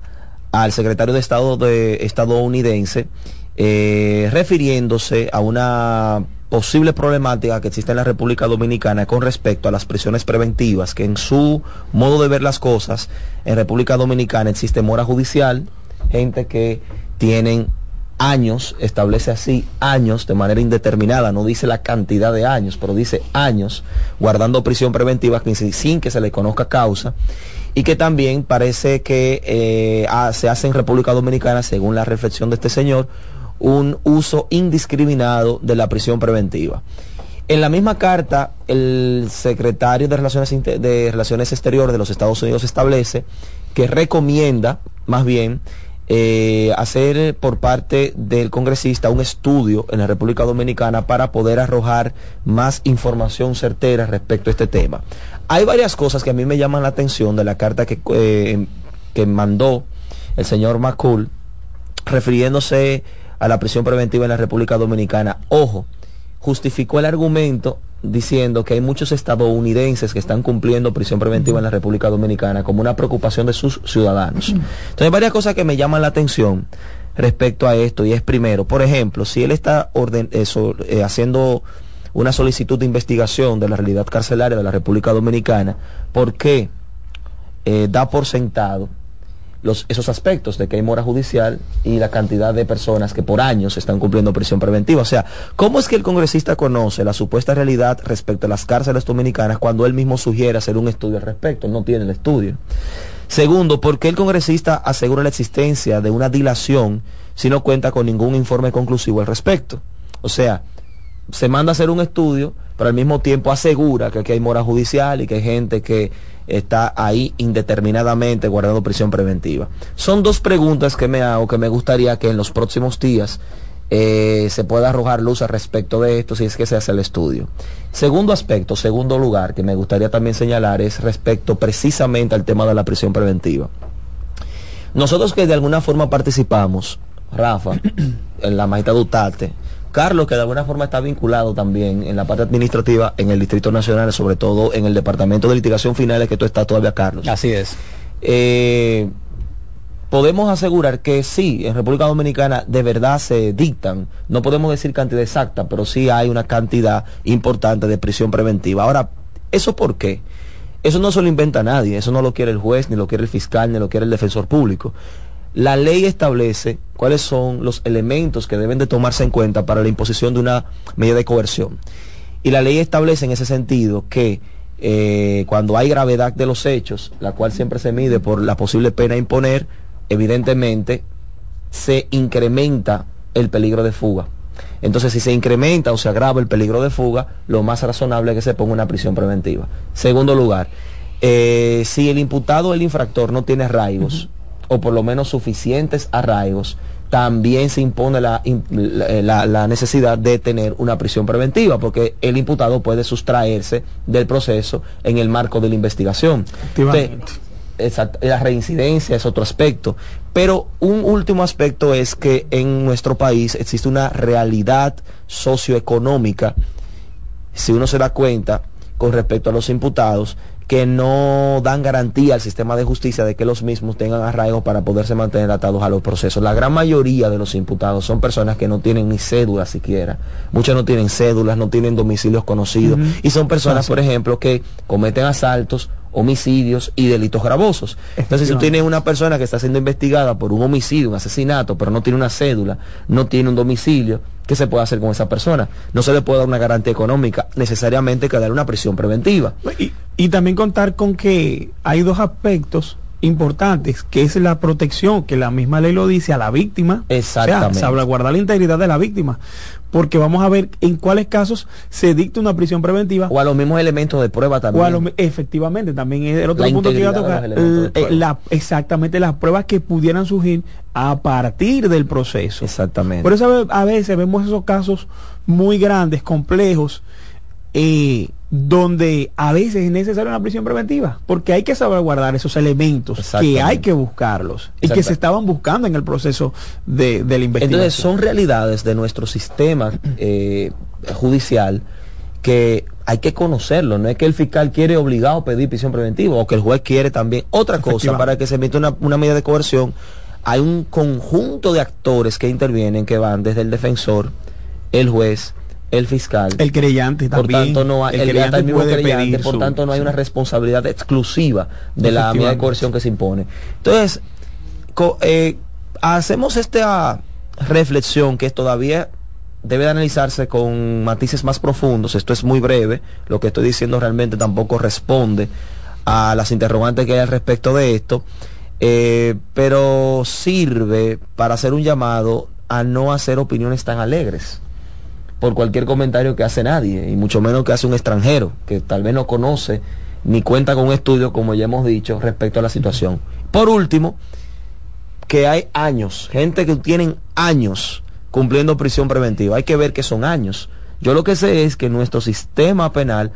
al 0.53 0.73
secretario 0.73 1.13
de 1.15 1.21
Estado 1.21 1.57
de, 1.57 1.99
estadounidense 2.03 3.09
eh, 3.57 4.29
refiriéndose 4.33 5.31
a 5.33 5.41
una 5.41 6.25
posible 6.49 6.93
problemática 6.93 7.61
que 7.61 7.69
existe 7.69 7.93
en 7.93 7.97
la 7.97 8.05
República 8.05 8.47
Dominicana 8.47 9.07
con 9.07 9.23
respecto 9.23 9.69
a 9.69 9.73
las 9.73 9.85
prisiones 9.87 10.25
preventivas, 10.25 10.95
que 10.95 11.05
en 11.05 11.17
su 11.17 11.63
modo 11.93 12.23
de 12.23 12.29
ver 12.29 12.43
las 12.43 12.61
cosas, 12.61 13.09
en 13.45 13.57
República 13.57 13.97
Dominicana 13.97 14.51
existe 14.51 14.83
mora 14.83 15.05
judicial, 15.05 15.67
gente 16.11 16.47
que 16.47 16.81
tienen 17.19 17.69
años, 18.19 18.77
establece 18.79 19.31
así 19.31 19.65
años 19.81 20.27
de 20.27 20.35
manera 20.35 20.61
indeterminada, 20.61 21.33
no 21.33 21.45
dice 21.45 21.67
la 21.67 21.83
cantidad 21.83 22.33
de 22.33 22.47
años, 22.47 22.77
pero 22.77 22.95
dice 22.95 23.23
años, 23.33 23.85
guardando 24.21 24.63
prisión 24.65 24.93
preventiva 24.93 25.43
sin- 25.73 26.01
que 26.01 26.11
se 26.11 26.21
le 26.21 26.31
conozca 26.31 26.69
causa, 26.69 27.15
y 27.75 27.83
que 27.83 27.97
también 27.97 28.45
parece 28.45 29.03
que 29.03 29.43
eh, 29.45 30.07
se 30.33 30.49
hace 30.49 30.67
en 30.67 30.75
República 30.75 31.13
Dominicana, 31.13 31.63
según 31.63 31.95
la 31.95 32.05
reflexión 32.05 32.51
de 32.51 32.55
este 32.55 32.69
señor, 32.69 33.09
un 33.59 33.99
uso 34.05 34.47
indiscriminado 34.51 35.59
de 35.63 35.75
la 35.75 35.89
prisión 35.89 36.19
preventiva. 36.21 36.83
En 37.47 37.61
la 37.61 37.69
misma 37.69 37.99
carta, 37.99 38.53
el 38.69 39.27
secretario 39.31 40.09
de 40.09 40.17
Relaciones, 40.17 40.51
de 40.63 41.09
Relaciones 41.11 41.53
Exteriores 41.53 41.93
de 41.93 41.99
los 41.99 42.11
Estados 42.11 42.43
Unidos 42.43 42.65
establece 42.65 43.25
que 43.75 43.87
recomienda, 43.87 44.79
más 45.07 45.25
bien, 45.25 45.61
eh, 46.07 46.73
hacer 46.77 47.35
por 47.35 47.59
parte 47.59 48.13
del 48.17 48.51
congresista 48.51 49.09
un 49.09 49.21
estudio 49.21 49.87
en 49.91 50.01
la 50.01 50.07
República 50.07 50.45
Dominicana 50.45 51.07
para 51.07 51.33
poder 51.33 51.59
arrojar 51.59 52.13
más 52.45 52.83
información 52.85 53.55
certera 53.55 54.07
respecto 54.07 54.51
a 54.51 54.53
este 54.53 54.67
tema. 54.67 55.03
Hay 55.49 55.65
varias 55.65 55.97
cosas 55.97 56.23
que 56.23 56.31
a 56.31 56.35
mí 56.35 56.45
me 56.45 56.59
llaman 56.59 56.83
la 56.83 56.89
atención 56.89 57.37
de 57.37 57.45
la 57.45 57.57
carta 57.57 57.87
que, 57.87 58.01
eh, 58.13 58.67
que 59.15 59.27
mandó 59.27 59.85
el 60.37 60.45
señor 60.45 60.79
McCool 60.79 61.31
refiriéndose 62.05 63.03
a 63.39 63.49
la 63.49 63.59
prisión 63.59 63.85
preventiva 63.85 64.27
en 64.27 64.31
la 64.31 64.37
República 64.37 64.77
Dominicana. 64.77 65.39
Ojo, 65.49 65.87
justificó 66.45 66.99
el 66.99 67.07
argumento 67.07 67.79
diciendo 68.03 68.67
que 68.67 68.75
hay 68.75 68.83
muchos 68.83 69.13
estadounidenses 69.13 70.13
que 70.13 70.19
están 70.19 70.43
cumpliendo 70.43 70.93
prisión 70.93 71.19
preventiva 71.19 71.59
en 71.59 71.65
la 71.65 71.71
República 71.71 72.11
Dominicana 72.11 72.63
como 72.63 72.83
una 72.83 72.95
preocupación 72.97 73.47
de 73.47 73.55
sus 73.55 73.81
ciudadanos. 73.87 74.51
Entonces 74.51 75.01
hay 75.01 75.09
varias 75.09 75.33
cosas 75.33 75.55
que 75.55 75.65
me 75.65 75.79
llaman 75.79 76.03
la 76.03 76.09
atención 76.09 76.67
respecto 77.17 77.67
a 77.67 77.77
esto 77.77 78.05
y 78.05 78.13
es 78.13 78.21
primero, 78.21 78.67
por 78.67 78.83
ejemplo, 78.83 79.25
si 79.25 79.43
él 79.43 79.53
está 79.53 79.91
eso, 80.33 80.75
eh, 80.87 81.03
haciendo 81.03 81.63
una 82.13 82.31
solicitud 82.31 82.79
de 82.79 82.85
investigación 82.85 83.59
de 83.59 83.71
la 83.71 83.77
realidad 83.77 84.05
carcelaria 84.05 84.59
de 84.59 84.65
la 84.65 84.71
República 84.71 85.15
Dominicana, 85.15 85.79
¿por 86.13 86.35
qué 86.35 86.69
eh, 87.65 87.89
da 87.91 88.11
por 88.11 88.27
sentado 88.27 88.91
los, 89.65 89.87
esos 89.89 90.09
aspectos 90.09 90.59
de 90.59 90.69
que 90.69 90.77
hay 90.77 90.83
mora 90.83 91.03
judicial 91.03 91.59
y 91.83 91.99
la 91.99 92.11
cantidad 92.11 92.53
de 92.53 92.67
personas 92.67 93.15
que 93.15 93.23
por 93.23 93.41
años 93.41 93.77
están 93.79 93.99
cumpliendo 93.99 94.33
prisión 94.33 94.61
preventiva. 94.61 95.01
O 95.03 95.07
sea, 95.07 95.25
¿cómo 95.57 95.79
es 95.81 95.89
que 95.89 95.97
el 95.97 96.03
congresista 96.03 96.55
conoce 96.55 97.03
la 97.03 97.15
supuesta 97.15 97.55
realidad 97.55 97.99
respecto 98.05 98.47
a 98.47 98.51
las 98.51 98.67
cárceles 98.67 99.07
dominicanas 99.07 99.59
cuando 99.59 99.87
él 99.87 99.95
mismo 99.95 100.19
sugiere 100.19 100.59
hacer 100.59 100.77
un 100.77 100.87
estudio 100.87 101.17
al 101.17 101.23
respecto? 101.23 101.67
No 101.67 101.83
tiene 101.83 102.05
el 102.05 102.11
estudio. 102.11 102.59
Segundo, 103.27 103.81
¿por 103.81 103.99
qué 103.99 104.09
el 104.09 104.17
congresista 104.17 104.77
asegura 104.77 105.23
la 105.23 105.31
existencia 105.31 106.03
de 106.03 106.11
una 106.11 106.29
dilación 106.29 107.03
si 107.35 107.49
no 107.49 107.63
cuenta 107.63 107.91
con 107.91 108.05
ningún 108.05 108.35
informe 108.35 108.71
conclusivo 108.71 109.21
al 109.21 109.27
respecto? 109.27 109.81
O 110.21 110.29
sea, 110.29 110.63
se 111.33 111.49
manda 111.49 111.71
a 111.71 111.73
hacer 111.73 111.89
un 111.89 112.03
estudio, 112.03 112.53
pero 112.77 112.89
al 112.89 112.95
mismo 112.95 113.21
tiempo 113.21 113.51
asegura 113.51 114.11
que 114.11 114.19
aquí 114.19 114.33
hay 114.33 114.41
mora 114.41 114.63
judicial 114.63 115.23
y 115.23 115.27
que 115.27 115.37
hay 115.37 115.43
gente 115.43 115.81
que 115.81 116.13
está 116.47 116.93
ahí 116.97 117.35
indeterminadamente 117.39 118.49
guardando 118.49 118.83
prisión 118.83 119.11
preventiva. 119.11 119.69
Son 119.97 120.23
dos 120.23 120.41
preguntas 120.41 120.97
que 120.97 121.09
me 121.09 121.23
hago 121.23 121.47
que 121.49 121.59
me 121.59 121.69
gustaría 121.69 122.19
que 122.19 122.31
en 122.31 122.37
los 122.37 122.51
próximos 122.51 122.99
días 122.99 123.41
eh, 123.91 124.49
se 124.51 124.65
pueda 124.65 124.89
arrojar 124.89 125.21
luz 125.21 125.43
al 125.43 125.49
respecto 125.49 126.01
de 126.01 126.19
esto 126.19 126.35
si 126.35 126.45
es 126.45 126.57
que 126.57 126.67
se 126.67 126.77
hace 126.77 126.93
el 126.93 126.99
estudio. 126.99 127.49
Segundo 127.93 128.33
aspecto, 128.33 128.77
segundo 128.77 129.19
lugar 129.19 129.55
que 129.55 129.63
me 129.63 129.75
gustaría 129.75 130.11
también 130.11 130.35
señalar 130.35 130.81
es 130.81 131.01
respecto 131.01 131.57
precisamente 131.57 132.35
al 132.35 132.45
tema 132.45 132.67
de 132.67 132.75
la 132.75 132.85
prisión 132.85 133.13
preventiva. 133.13 133.69
Nosotros 134.95 135.35
que 135.35 135.47
de 135.47 135.55
alguna 135.55 135.81
forma 135.81 136.09
participamos, 136.09 136.99
Rafa, 137.33 137.73
en 138.41 138.57
la 138.57 138.67
magistrada 138.67 139.01
Utate, 139.01 139.53
Carlos, 139.95 140.27
que 140.27 140.35
de 140.35 140.41
alguna 140.41 140.65
forma 140.65 140.87
está 140.87 140.99
vinculado 140.99 141.55
también 141.55 142.03
en 142.03 142.17
la 142.17 142.25
parte 142.25 142.43
administrativa 142.43 143.15
en 143.17 143.31
el 143.31 143.39
Distrito 143.39 143.71
Nacional, 143.71 144.13
sobre 144.13 144.35
todo 144.35 144.75
en 144.75 144.87
el 144.87 144.93
Departamento 144.93 145.49
de 145.49 145.55
Litigación 145.55 145.95
Finales, 145.95 146.29
que 146.29 146.37
tú 146.37 146.45
estás 146.45 146.67
todavía, 146.67 146.93
Carlos. 146.93 147.29
Así 147.29 147.53
es. 147.53 147.77
Eh, 148.21 149.09
podemos 150.11 150.51
asegurar 150.51 150.99
que 150.99 151.23
sí, 151.23 151.65
en 151.65 151.77
República 151.77 152.07
Dominicana 152.07 152.65
de 152.67 152.83
verdad 152.83 153.21
se 153.21 153.53
dictan, 153.53 154.09
no 154.29 154.43
podemos 154.43 154.73
decir 154.73 154.93
cantidad 154.93 155.23
exacta, 155.23 155.69
pero 155.69 155.85
sí 155.85 156.11
hay 156.11 156.29
una 156.29 156.43
cantidad 156.43 157.05
importante 157.23 157.87
de 157.87 157.97
prisión 157.97 158.33
preventiva. 158.33 158.83
Ahora, 158.83 159.11
¿eso 159.53 159.77
por 159.77 159.97
qué? 159.97 160.23
Eso 160.83 160.99
no 160.99 161.13
se 161.13 161.23
lo 161.23 161.29
inventa 161.29 161.63
nadie, 161.63 161.99
eso 161.99 162.11
no 162.11 162.21
lo 162.21 162.35
quiere 162.35 162.51
el 162.51 162.59
juez, 162.59 162.91
ni 162.91 162.97
lo 162.97 163.07
quiere 163.07 163.23
el 163.23 163.29
fiscal, 163.29 163.71
ni 163.71 163.79
lo 163.79 163.89
quiere 163.89 164.05
el 164.05 164.11
defensor 164.11 164.49
público. 164.49 164.93
La 165.55 165.77
ley 165.77 166.05
establece 166.05 166.79
cuáles 166.97 167.21
son 167.21 167.65
los 167.65 167.81
elementos 167.85 168.49
que 168.49 168.59
deben 168.59 168.79
de 168.79 168.89
tomarse 168.89 169.23
en 169.23 169.31
cuenta 169.31 169.67
para 169.67 169.83
la 169.83 169.89
imposición 169.89 170.35
de 170.35 170.41
una 170.41 170.65
medida 170.97 171.15
de 171.15 171.25
coerción. 171.25 171.79
Y 172.43 172.51
la 172.51 172.61
ley 172.61 172.79
establece 172.79 173.25
en 173.25 173.31
ese 173.31 173.47
sentido 173.47 174.05
que 174.09 174.41
eh, 174.79 175.45
cuando 175.47 175.79
hay 175.79 175.89
gravedad 175.89 176.33
de 176.33 176.47
los 176.47 176.67
hechos, 176.67 177.13
la 177.21 177.33
cual 177.33 177.53
siempre 177.53 177.79
se 177.79 177.93
mide 177.93 178.19
por 178.19 178.43
la 178.43 178.57
posible 178.57 178.91
pena 178.91 179.15
a 179.15 179.19
imponer, 179.19 179.69
evidentemente 180.09 181.05
se 181.71 182.09
incrementa 182.11 183.07
el 183.35 183.49
peligro 183.49 183.85
de 183.85 183.93
fuga. 183.93 184.27
Entonces, 184.83 185.13
si 185.13 185.21
se 185.21 185.33
incrementa 185.33 185.93
o 185.93 185.97
se 185.97 186.09
agrava 186.09 186.41
el 186.41 186.49
peligro 186.49 186.83
de 186.83 186.91
fuga, 186.91 187.29
lo 187.47 187.63
más 187.63 187.83
razonable 187.83 188.33
es 188.33 188.37
que 188.37 188.43
se 188.43 188.55
ponga 188.55 188.73
una 188.73 188.89
prisión 188.89 189.15
preventiva. 189.15 189.69
Segundo 189.93 190.35
lugar, 190.35 190.69
eh, 191.21 191.83
si 191.87 192.11
el 192.11 192.19
imputado 192.19 192.71
o 192.71 192.75
el 192.75 192.83
infractor 192.83 193.33
no 193.33 193.45
tiene 193.45 193.65
arraigos, 193.65 194.29
o 194.69 194.81
por 194.81 194.93
lo 194.93 195.03
menos 195.03 195.29
suficientes 195.29 196.09
arraigos, 196.13 196.77
también 197.11 197.71
se 197.71 197.81
impone 197.81 198.21
la, 198.21 198.43
im- 198.45 198.63
la- 198.71 199.47
la 199.47 199.69
necesidad 199.69 200.19
de 200.19 200.39
tener 200.39 200.75
una 200.79 200.99
prisión 200.99 201.27
preventiva, 201.27 201.79
porque 201.79 202.17
el 202.21 202.37
imputado 202.37 202.83
puede 202.83 203.05
sustraerse 203.05 203.85
del 204.07 204.27
proceso 204.27 204.83
en 205.05 205.19
el 205.19 205.29
marco 205.29 205.61
de 205.61 205.69
la 205.69 205.75
investigación. 205.77 206.45
Entonces, 207.79 208.17
la 208.21 208.39
reincidencia 208.41 209.17
es 209.17 209.27
otro 209.27 209.43
aspecto. 209.43 209.97
Pero 210.33 210.69
un 210.81 211.05
último 211.05 211.43
aspecto 211.45 211.95
es 211.95 212.15
que 212.17 212.47
en 212.51 212.85
nuestro 212.85 213.17
país 213.17 213.55
existe 213.55 213.89
una 213.89 214.09
realidad 214.09 214.95
socioeconómica, 215.27 216.55
si 217.53 217.73
uno 217.73 217.87
se 217.87 217.99
da 217.99 218.11
cuenta, 218.11 218.63
con 218.99 219.13
respecto 219.13 219.51
a 219.51 219.53
los 219.53 219.69
imputados, 219.71 220.37
que 220.67 220.87
no 220.87 221.61
dan 221.63 221.83
garantía 221.83 222.35
al 222.35 222.41
sistema 222.41 222.77
de 222.77 222.85
justicia 222.85 223.25
de 223.25 223.35
que 223.35 223.45
los 223.45 223.63
mismos 223.63 223.97
tengan 223.97 224.23
arraigo 224.23 224.63
para 224.65 224.83
poderse 224.83 225.15
mantener 225.15 225.51
atados 225.51 225.83
a 225.83 225.89
los 225.89 226.01
procesos. 226.01 226.43
La 226.43 226.55
gran 226.55 226.73
mayoría 226.73 227.29
de 227.29 227.39
los 227.39 227.55
imputados 227.55 228.05
son 228.05 228.21
personas 228.21 228.57
que 228.57 228.67
no 228.67 228.79
tienen 228.79 229.09
ni 229.09 229.19
cédula 229.19 229.67
siquiera. 229.67 230.19
Muchos 230.53 230.75
no 230.75 230.85
tienen 230.85 231.11
cédulas, 231.11 231.59
no 231.59 231.69
tienen 231.69 231.97
domicilios 231.97 232.45
conocidos. 232.45 232.99
Y 233.23 233.31
son 233.31 233.49
personas, 233.49 233.87
por 233.89 233.99
ejemplo, 233.99 234.39
que 234.39 234.63
cometen 234.87 235.25
asaltos, 235.25 235.91
homicidios 236.15 236.93
y 236.97 237.09
delitos 237.09 237.43
gravosos. 237.43 237.99
Entonces, 238.17 238.49
si 238.49 238.55
tú 238.55 238.61
tienes 238.61 238.83
una 238.83 239.05
persona 239.05 239.37
que 239.37 239.45
está 239.45 239.59
siendo 239.59 239.79
investigada 239.79 240.39
por 240.39 240.53
un 240.53 240.63
homicidio, 240.63 241.11
un 241.11 241.17
asesinato, 241.17 241.77
pero 241.77 241.91
no 241.91 242.03
tiene 242.03 242.17
una 242.17 242.31
cédula, 242.31 242.79
no 243.09 243.27
tiene 243.27 243.49
un 243.49 243.55
domicilio, 243.55 244.21
¿qué 244.47 244.57
se 244.57 244.67
puede 244.67 244.85
hacer 244.85 245.01
con 245.01 245.11
esa 245.11 245.29
persona? 245.29 245.69
No 245.93 246.03
se 246.03 246.13
le 246.13 246.23
puede 246.23 246.39
dar 246.39 246.49
una 246.49 246.59
garantía 246.59 246.93
económica, 246.93 247.49
necesariamente 247.57 248.29
que 248.29 248.39
darle 248.39 248.53
una 248.53 248.67
prisión 248.67 248.97
preventiva. 248.97 249.55
Y, 249.79 249.93
y 250.17 250.29
también 250.29 250.57
contar 250.57 250.95
con 250.95 251.15
que 251.15 251.71
hay 251.83 252.03
dos 252.03 252.21
aspectos 252.21 252.97
importantes, 253.25 254.03
que 254.03 254.23
es 254.23 254.37
la 254.37 254.61
protección, 254.61 255.25
que 255.25 255.37
la 255.37 255.51
misma 255.51 255.81
ley 255.81 255.93
lo 255.93 256.07
dice, 256.07 256.33
a 256.33 256.39
la 256.39 256.51
víctima. 256.51 257.05
Exactamente. 257.09 257.77
O 257.77 257.81
sea, 257.81 257.89
salvaguardar 257.89 258.33
la 258.33 258.39
integridad 258.39 258.79
de 258.79 258.87
la 258.87 258.99
víctima. 258.99 259.39
Porque 259.91 260.19
vamos 260.19 260.43
a 260.43 260.49
ver 260.49 260.71
en 260.81 260.97
cuáles 260.97 261.29
casos 261.29 261.69
se 261.89 262.15
dicta 262.15 262.41
una 262.41 262.55
prisión 262.57 262.83
preventiva. 262.83 263.29
O 263.31 263.39
a 263.39 263.45
los 263.45 263.55
mismos 263.55 263.79
elementos 263.81 264.21
de 264.21 264.29
prueba 264.29 264.57
O 264.57 264.61
también. 264.61 264.85
a 264.87 264.91
lo- 264.91 265.13
efectivamente, 265.17 265.93
también 265.93 266.25
es 266.25 266.39
el 266.43 266.51
otro 266.51 266.65
La 266.67 266.73
punto 266.73 266.91
que 266.91 266.99
iba 266.99 267.11
a 267.11 267.15
tocar. 267.15 267.45
eh, 267.47 268.07
la- 268.11 268.39
exactamente 268.51 269.21
las 269.21 269.35
pruebas 269.35 269.67
que 269.67 269.81
pudieran 269.81 270.27
surgir 270.27 270.63
a 270.95 271.17
partir 271.23 271.89
del 271.89 272.07
proceso. 272.07 272.65
Exactamente. 272.65 273.23
Por 273.23 273.33
eso 273.33 273.67
a 273.71 273.85
veces 273.85 274.17
vemos 274.17 274.45
esos 274.47 274.65
casos 274.65 275.07
muy 275.47 275.79
grandes, 275.79 276.23
complejos, 276.25 277.03
eh, 277.75 278.29
donde 278.51 279.33
a 279.35 279.53
veces 279.53 279.85
es 279.85 279.91
necesaria 279.91 280.31
una 280.31 280.41
prisión 280.41 280.65
preventiva, 280.65 281.19
porque 281.27 281.53
hay 281.53 281.65
que 281.65 281.75
salvaguardar 281.75 282.37
esos 282.37 282.57
elementos, 282.57 283.35
que 283.41 283.61
hay 283.61 283.79
que 283.79 283.93
buscarlos 283.93 284.71
y 284.81 284.89
que 284.89 285.03
se 285.03 285.13
estaban 285.13 285.45
buscando 285.45 285.89
en 285.89 285.97
el 285.97 286.05
proceso 286.05 286.55
de, 286.87 287.25
de 287.25 287.39
la 287.39 287.45
investigación. 287.45 287.81
Entonces 287.81 288.01
son 288.01 288.19
realidades 288.19 288.85
de 288.85 288.95
nuestro 288.95 289.27
sistema 289.27 289.93
eh, 290.19 290.71
judicial 291.15 291.83
que 292.43 292.85
hay 293.07 293.19
que 293.19 293.35
conocerlo. 293.35 293.99
No 293.99 294.09
es 294.09 294.17
que 294.17 294.27
el 294.27 294.35
fiscal 294.35 294.71
quiere 294.71 294.97
obligado 294.97 295.39
a 295.39 295.45
pedir 295.45 295.69
prisión 295.69 295.91
preventiva 295.91 296.37
o 296.37 296.47
que 296.47 296.55
el 296.55 296.61
juez 296.61 296.81
quiere 296.83 297.11
también. 297.11 297.45
Otra 297.51 297.81
cosa, 297.81 298.17
para 298.17 298.39
que 298.39 298.47
se 298.47 298.55
emita 298.55 298.79
una, 298.79 298.95
una 299.01 299.17
medida 299.17 299.35
de 299.35 299.43
coerción, 299.43 299.95
hay 300.45 300.61
un 300.61 300.85
conjunto 300.85 301.73
de 301.73 301.81
actores 301.81 302.39
que 302.39 302.49
intervienen 302.49 303.05
que 303.05 303.19
van 303.19 303.43
desde 303.43 303.63
el 303.63 303.71
defensor, 303.71 304.31
el 304.93 305.09
juez, 305.09 305.55
el 305.91 306.07
fiscal. 306.07 306.55
el 306.59 306.73
creyente 306.73 307.29
por 307.29 307.41
también. 307.41 307.67
tanto 307.67 307.85
no 307.85 308.05
hay, 308.07 308.17
el 308.17 308.21
el, 308.23 308.29
creyente 308.31 308.57
el 308.59 308.65
mismo 308.65 308.81
creyente, 308.83 309.39
por 309.39 309.53
su- 309.55 309.59
tanto 309.59 309.87
no 309.87 309.93
hay 309.93 310.01
una 310.01 310.13
responsabilidad 310.13 310.87
exclusiva 310.87 311.69
de 311.95 312.11
la 312.11 312.33
medida 312.35 312.51
de 312.51 312.59
coerción 312.59 312.93
que 312.93 313.01
se 313.01 313.09
impone. 313.09 313.47
Entonces, 313.77 314.21
co- 314.95 315.19
eh, 315.21 315.57
hacemos 316.01 316.57
esta 316.57 317.21
reflexión 317.69 318.37
que 318.39 318.51
todavía 318.51 319.11
debe 319.63 319.85
de 319.85 319.91
analizarse 319.91 320.49
con 320.49 321.05
matices 321.05 321.45
más 321.45 321.59
profundos. 321.61 322.15
Esto 322.17 322.33
es 322.33 322.45
muy 322.45 322.61
breve, 322.61 323.01
lo 323.29 323.39
que 323.41 323.47
estoy 323.47 323.65
diciendo 323.65 324.01
realmente 324.01 324.37
tampoco 324.37 324.79
responde 324.79 325.49
a 326.05 326.35
las 326.37 326.51
interrogantes 326.51 327.07
que 327.07 327.13
hay 327.15 327.21
al 327.21 327.29
respecto 327.29 327.73
de 327.75 327.95
esto, 327.95 328.25
eh, 328.81 329.37
pero 329.55 330.23
sirve 330.25 331.19
para 331.37 331.55
hacer 331.55 331.73
un 331.73 331.83
llamado 331.83 332.49
a 332.69 332.83
no 332.83 333.13
hacer 333.13 333.39
opiniones 333.39 333.85
tan 333.85 333.99
alegres 334.01 334.61
por 335.45 335.53
cualquier 335.53 335.85
comentario 335.85 336.35
que 336.37 336.43
hace 336.43 336.63
nadie, 336.63 337.11
y 337.11 337.17
mucho 337.17 337.43
menos 337.43 337.65
que 337.65 337.73
hace 337.75 337.87
un 337.87 337.93
extranjero, 337.93 338.53
que 338.65 338.81
tal 338.81 339.03
vez 339.03 339.13
no 339.13 339.27
conoce 339.27 339.83
ni 340.25 340.41
cuenta 340.41 340.75
con 340.75 340.87
un 340.87 340.95
estudio, 340.95 341.35
como 341.35 341.53
ya 341.53 341.67
hemos 341.67 341.85
dicho, 341.85 342.19
respecto 342.19 342.61
a 342.61 342.63
la 342.63 342.71
situación. 342.71 343.21
Por 343.51 343.69
último, 343.69 344.15
que 345.29 345.47
hay 345.47 345.69
años, 345.75 346.31
gente 346.33 346.65
que 346.65 346.77
tienen 346.77 347.17
años 347.35 348.03
cumpliendo 348.31 348.79
prisión 348.79 349.07
preventiva. 349.07 349.57
Hay 349.59 349.65
que 349.65 349.77
ver 349.77 349.93
que 349.93 350.03
son 350.03 350.25
años. 350.25 350.71
Yo 351.03 351.13
lo 351.13 351.25
que 351.25 351.37
sé 351.37 351.65
es 351.65 351.77
que 351.77 351.91
nuestro 351.91 352.23
sistema 352.23 352.95
penal, 352.95 353.33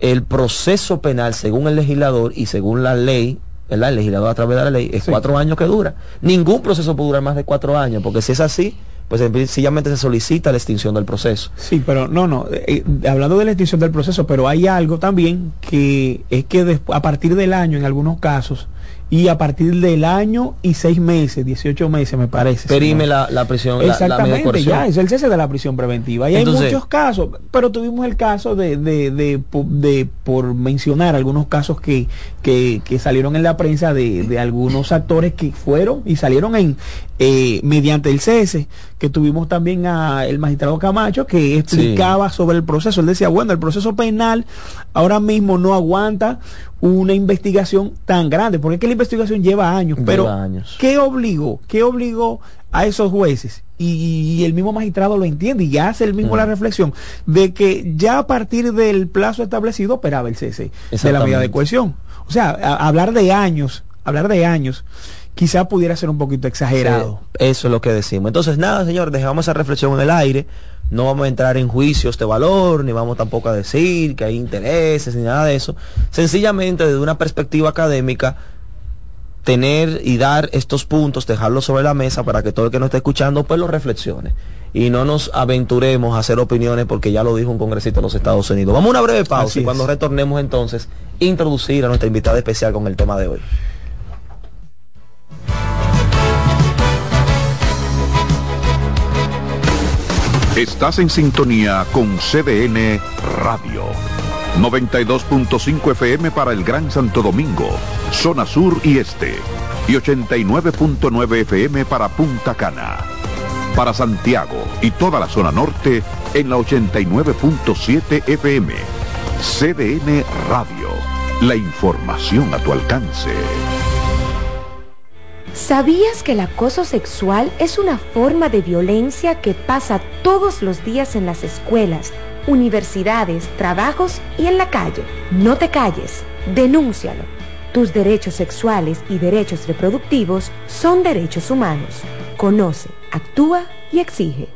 el 0.00 0.24
proceso 0.24 1.00
penal, 1.00 1.32
según 1.32 1.68
el 1.68 1.76
legislador 1.76 2.32
y 2.34 2.46
según 2.46 2.82
la 2.82 2.96
ley, 2.96 3.38
¿verdad? 3.70 3.90
El 3.90 3.94
legislador 3.94 4.30
a 4.30 4.34
través 4.34 4.58
de 4.58 4.64
la 4.64 4.70
ley, 4.72 4.90
es 4.92 5.04
Sí. 5.04 5.12
cuatro 5.12 5.38
años 5.38 5.56
que 5.56 5.64
dura. 5.66 5.94
Ningún 6.22 6.60
proceso 6.60 6.96
puede 6.96 7.06
durar 7.06 7.22
más 7.22 7.36
de 7.36 7.44
cuatro 7.44 7.78
años, 7.78 8.02
porque 8.02 8.20
si 8.20 8.32
es 8.32 8.40
así, 8.40 8.76
pues 9.08 9.20
sencillamente 9.20 9.90
se 9.90 9.96
solicita 9.96 10.50
la 10.50 10.58
extinción 10.58 10.94
del 10.94 11.04
proceso. 11.04 11.50
Sí, 11.56 11.82
pero 11.84 12.08
no, 12.08 12.26
no, 12.26 12.46
eh, 12.50 12.82
eh, 13.02 13.08
hablando 13.08 13.38
de 13.38 13.44
la 13.44 13.52
extinción 13.52 13.80
del 13.80 13.90
proceso, 13.90 14.26
pero 14.26 14.48
hay 14.48 14.66
algo 14.66 14.98
también 14.98 15.52
que 15.60 16.22
es 16.30 16.44
que 16.44 16.80
a 16.92 17.02
partir 17.02 17.36
del 17.36 17.52
año, 17.52 17.78
en 17.78 17.84
algunos 17.84 18.18
casos, 18.18 18.68
y 19.08 19.28
a 19.28 19.38
partir 19.38 19.80
del 19.80 20.04
año 20.04 20.54
y 20.62 20.74
seis 20.74 20.98
meses, 20.98 21.44
18 21.46 21.88
meses 21.88 22.18
me 22.18 22.26
parece. 22.26 22.66
Perime 22.68 23.04
si 23.04 23.08
no- 23.10 23.14
la, 23.14 23.30
la 23.30 23.44
prisión, 23.46 23.78
la- 23.78 23.84
la, 23.86 23.92
Exactamente, 23.92 24.64
ya, 24.64 24.86
es 24.88 24.96
el 24.96 25.08
cese 25.08 25.28
de 25.28 25.36
la 25.36 25.48
prisión 25.48 25.76
preventiva. 25.76 26.28
Y 26.28 26.34
Entonces- 26.36 26.66
hay 26.66 26.72
muchos 26.74 26.86
casos, 26.88 27.28
pero 27.52 27.70
tuvimos 27.70 28.04
el 28.04 28.16
caso 28.16 28.56
de, 28.56 28.76
de, 28.76 29.10
de- 29.12 30.08
por 30.24 30.54
mencionar 30.54 31.14
algunos 31.14 31.46
casos 31.46 31.80
que, 31.80 32.08
que, 32.42 32.82
que 32.84 32.98
salieron 32.98 33.36
en 33.36 33.44
la 33.44 33.56
prensa 33.56 33.94
de, 33.94 34.24
de 34.24 34.38
algunos 34.40 34.90
actores 34.90 35.34
que 35.34 35.52
fueron 35.52 36.02
y 36.04 36.16
salieron 36.16 36.56
en 36.56 36.76
eh, 37.18 37.60
mediante 37.62 38.10
el 38.10 38.18
cese, 38.20 38.66
que 38.98 39.08
tuvimos 39.08 39.48
también 39.48 39.86
a 39.86 40.26
el 40.26 40.38
magistrado 40.38 40.78
Camacho 40.78 41.26
que 41.26 41.58
explicaba 41.58 42.30
sobre 42.30 42.56
el 42.58 42.64
proceso. 42.64 43.00
Él 43.00 43.06
decía, 43.06 43.28
bueno, 43.28 43.52
el 43.52 43.58
proceso 43.58 43.94
penal 43.94 44.44
ahora 44.94 45.20
mismo 45.20 45.58
no 45.58 45.74
aguanta 45.74 46.40
una 46.80 47.14
investigación 47.14 47.92
tan 48.04 48.28
grande, 48.28 48.58
porque 48.58 48.75
es 48.76 48.80
que 48.80 48.86
la 48.86 48.92
investigación 48.92 49.42
lleva 49.42 49.76
años, 49.76 49.98
Lleva 49.98 50.06
pero 50.06 50.28
años. 50.30 50.76
¿qué 50.78 50.98
obligó? 50.98 51.60
¿Qué 51.68 51.82
obligó 51.82 52.40
a 52.72 52.86
esos 52.86 53.10
jueces? 53.10 53.62
Y, 53.78 54.38
y 54.40 54.44
el 54.44 54.54
mismo 54.54 54.72
magistrado 54.72 55.18
lo 55.18 55.24
entiende 55.24 55.64
y 55.64 55.76
hace 55.78 56.04
el 56.04 56.14
mismo 56.14 56.32
Mm. 56.34 56.36
la 56.38 56.46
reflexión 56.46 56.94
de 57.26 57.52
que 57.52 57.92
ya 57.96 58.18
a 58.18 58.26
partir 58.26 58.72
del 58.72 59.06
plazo 59.08 59.42
establecido 59.42 59.94
operaba 59.94 60.28
el 60.28 60.36
cese 60.36 60.70
de 60.90 61.12
la 61.12 61.20
medida 61.20 61.40
de 61.40 61.50
cohesión. 61.50 61.94
O 62.26 62.30
sea, 62.32 62.50
a- 62.50 62.86
hablar 62.88 63.12
de 63.12 63.32
años, 63.32 63.84
hablar 64.04 64.28
de 64.28 64.46
años, 64.46 64.84
quizá 65.34 65.68
pudiera 65.68 65.94
ser 65.96 66.08
un 66.08 66.16
poquito 66.16 66.48
exagerado. 66.48 67.20
Sí, 67.38 67.44
eso 67.44 67.68
es 67.68 67.72
lo 67.72 67.80
que 67.82 67.92
decimos. 67.92 68.30
Entonces, 68.30 68.56
nada, 68.56 68.84
señor, 68.86 69.10
dejamos 69.10 69.44
esa 69.44 69.52
reflexión 69.52 69.92
en 69.94 70.00
el 70.00 70.10
aire. 70.10 70.46
No 70.88 71.04
vamos 71.04 71.24
a 71.24 71.28
entrar 71.28 71.56
en 71.58 71.68
juicios 71.68 72.16
de 72.16 72.24
valor, 72.24 72.84
ni 72.84 72.92
vamos 72.92 73.16
tampoco 73.18 73.48
a 73.48 73.52
decir 73.52 74.16
que 74.16 74.24
hay 74.24 74.36
intereses, 74.36 75.14
ni 75.16 75.22
nada 75.24 75.44
de 75.44 75.56
eso. 75.56 75.74
Sencillamente, 76.10 76.84
desde 76.86 76.98
una 77.00 77.18
perspectiva 77.18 77.68
académica, 77.70 78.36
tener 79.46 80.00
y 80.02 80.18
dar 80.18 80.50
estos 80.52 80.84
puntos, 80.84 81.24
dejarlos 81.24 81.64
sobre 81.64 81.84
la 81.84 81.94
mesa 81.94 82.24
para 82.24 82.42
que 82.42 82.50
todo 82.50 82.66
el 82.66 82.72
que 82.72 82.80
nos 82.80 82.88
esté 82.88 82.96
escuchando, 82.96 83.44
pues 83.44 83.60
lo 83.60 83.68
reflexione. 83.68 84.34
Y 84.74 84.90
no 84.90 85.04
nos 85.04 85.30
aventuremos 85.32 86.16
a 86.16 86.18
hacer 86.18 86.40
opiniones 86.40 86.84
porque 86.86 87.12
ya 87.12 87.22
lo 87.22 87.36
dijo 87.36 87.52
un 87.52 87.56
congresista 87.56 88.00
de 88.00 88.02
los 88.02 88.14
Estados 88.16 88.50
Unidos. 88.50 88.74
Vamos 88.74 88.88
a 88.88 88.90
una 88.90 89.00
breve 89.02 89.24
pausa 89.24 89.44
Así 89.44 89.60
y 89.60 89.62
es. 89.62 89.64
cuando 89.64 89.86
retornemos 89.86 90.40
entonces, 90.40 90.88
introducir 91.20 91.84
a 91.84 91.88
nuestra 91.88 92.08
invitada 92.08 92.36
especial 92.36 92.72
con 92.72 92.88
el 92.88 92.96
tema 92.96 93.16
de 93.16 93.28
hoy. 93.28 93.40
Estás 100.56 100.98
en 100.98 101.08
sintonía 101.08 101.86
con 101.92 102.18
CDN 102.18 103.00
Radio. 103.44 103.84
92.5 104.60 105.92
FM 105.92 106.30
para 106.30 106.52
el 106.52 106.64
Gran 106.64 106.90
Santo 106.90 107.22
Domingo, 107.22 107.68
zona 108.10 108.46
sur 108.46 108.80
y 108.82 108.98
este. 108.98 109.34
y 109.86 109.92
89.9 109.92 111.36
FM 111.42 111.84
para 111.84 112.08
Punta 112.08 112.54
Cana. 112.54 112.98
Para 113.74 113.92
Santiago 113.92 114.64
y 114.80 114.90
toda 114.90 115.20
la 115.20 115.28
zona 115.28 115.52
norte 115.52 116.02
en 116.34 116.48
la 116.48 116.56
89.7 116.56 118.26
FM. 118.26 118.74
CDN 119.40 120.24
Radio. 120.48 120.88
La 121.42 121.54
información 121.54 122.52
a 122.54 122.58
tu 122.58 122.72
alcance. 122.72 123.30
¿Sabías 125.52 126.22
que 126.22 126.32
el 126.32 126.40
acoso 126.40 126.84
sexual 126.84 127.50
es 127.58 127.78
una 127.78 127.98
forma 127.98 128.48
de 128.48 128.62
violencia 128.62 129.40
que 129.40 129.52
pasa 129.54 130.00
todos 130.22 130.62
los 130.62 130.84
días 130.84 131.16
en 131.16 131.26
las 131.26 131.44
escuelas, 131.44 132.12
universidades, 132.46 133.48
trabajos 133.56 134.20
y 134.38 134.46
en 134.46 134.58
la 134.58 134.70
calle? 134.70 135.02
No 135.30 135.56
te 135.56 135.68
calles, 135.68 136.24
denúncialo. 136.54 137.24
Tus 137.72 137.92
derechos 137.92 138.34
sexuales 138.34 139.02
y 139.08 139.18
derechos 139.18 139.66
reproductivos 139.68 140.50
son 140.66 141.02
derechos 141.02 141.50
humanos. 141.50 142.02
Conoce, 142.36 142.88
actúa 143.12 143.66
y 143.92 143.98
exige. 143.98 144.55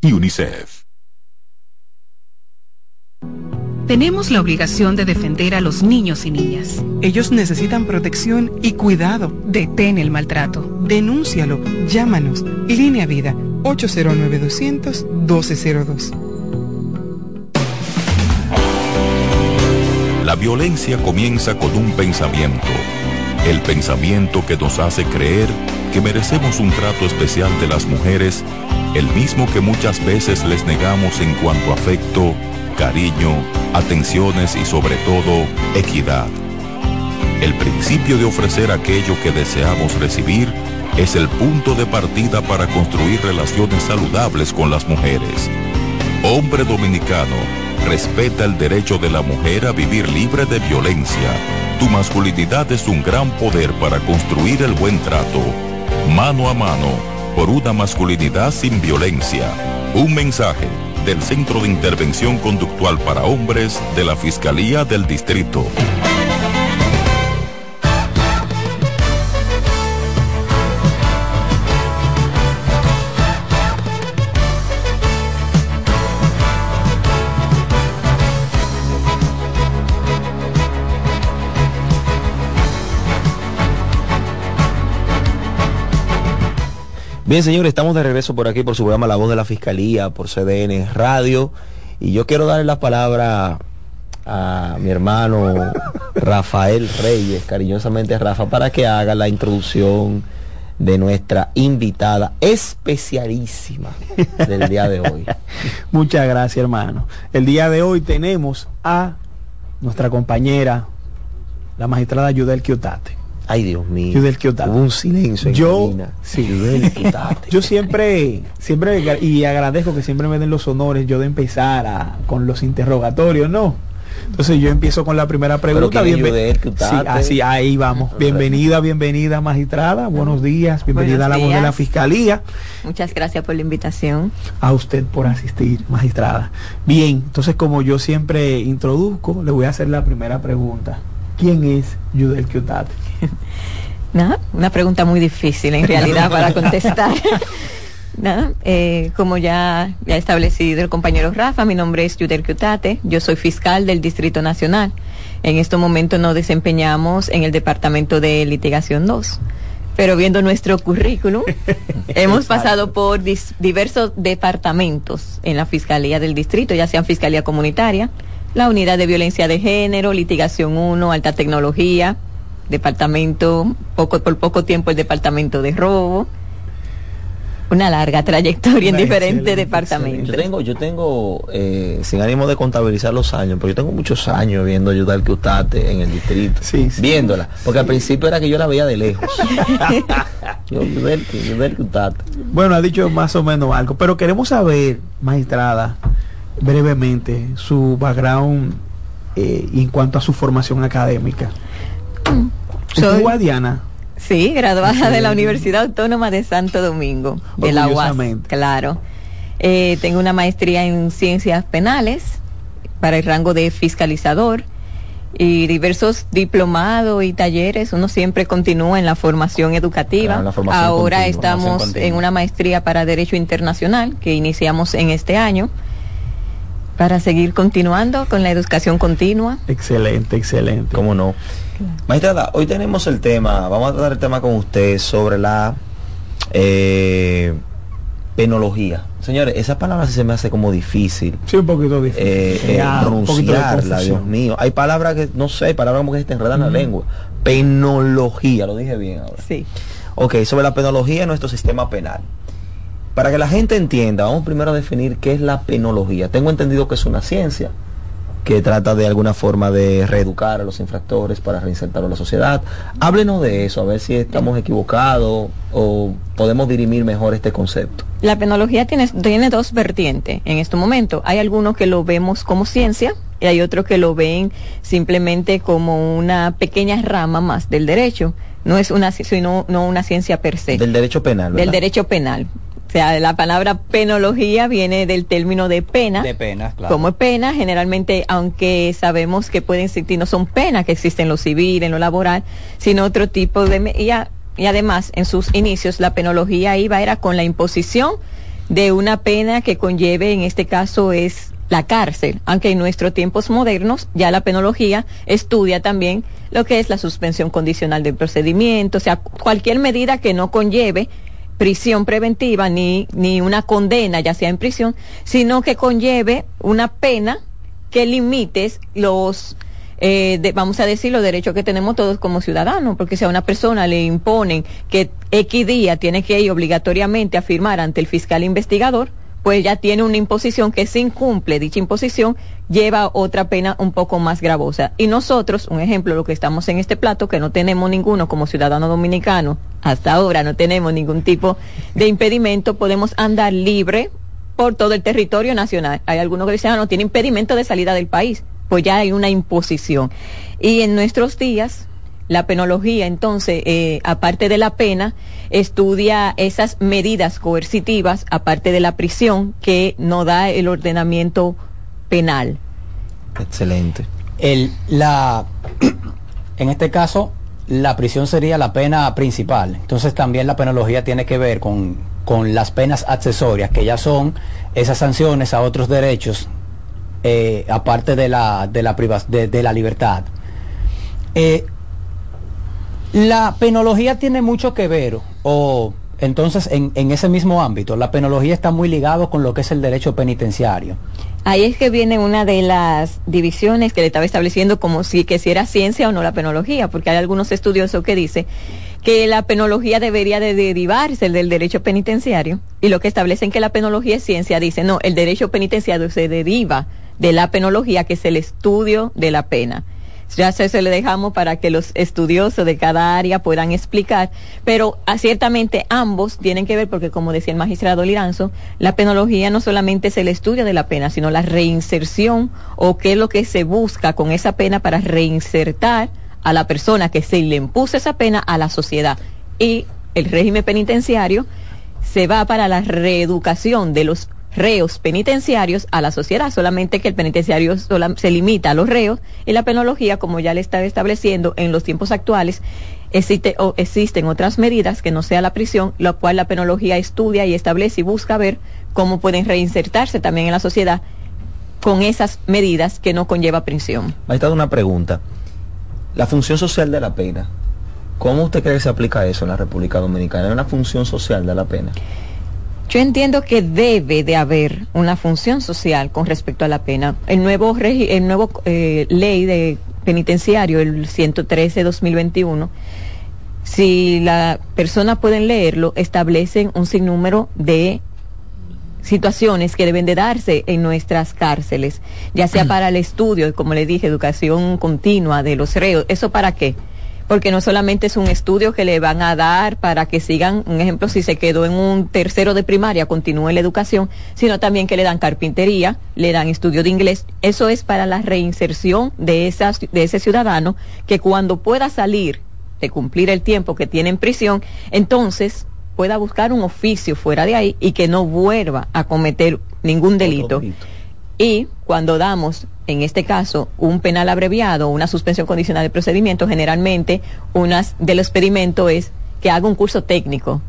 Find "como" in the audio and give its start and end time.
137.54-137.80, 149.16-149.36, 240.50-240.72, 246.00-246.12, 272.44-272.66, 275.58-276.16, 286.94-287.12, 322.18-322.40, 338.28-338.46, 394.80-395.04, 417.10-417.32, 440.16-440.40, 483.54-483.74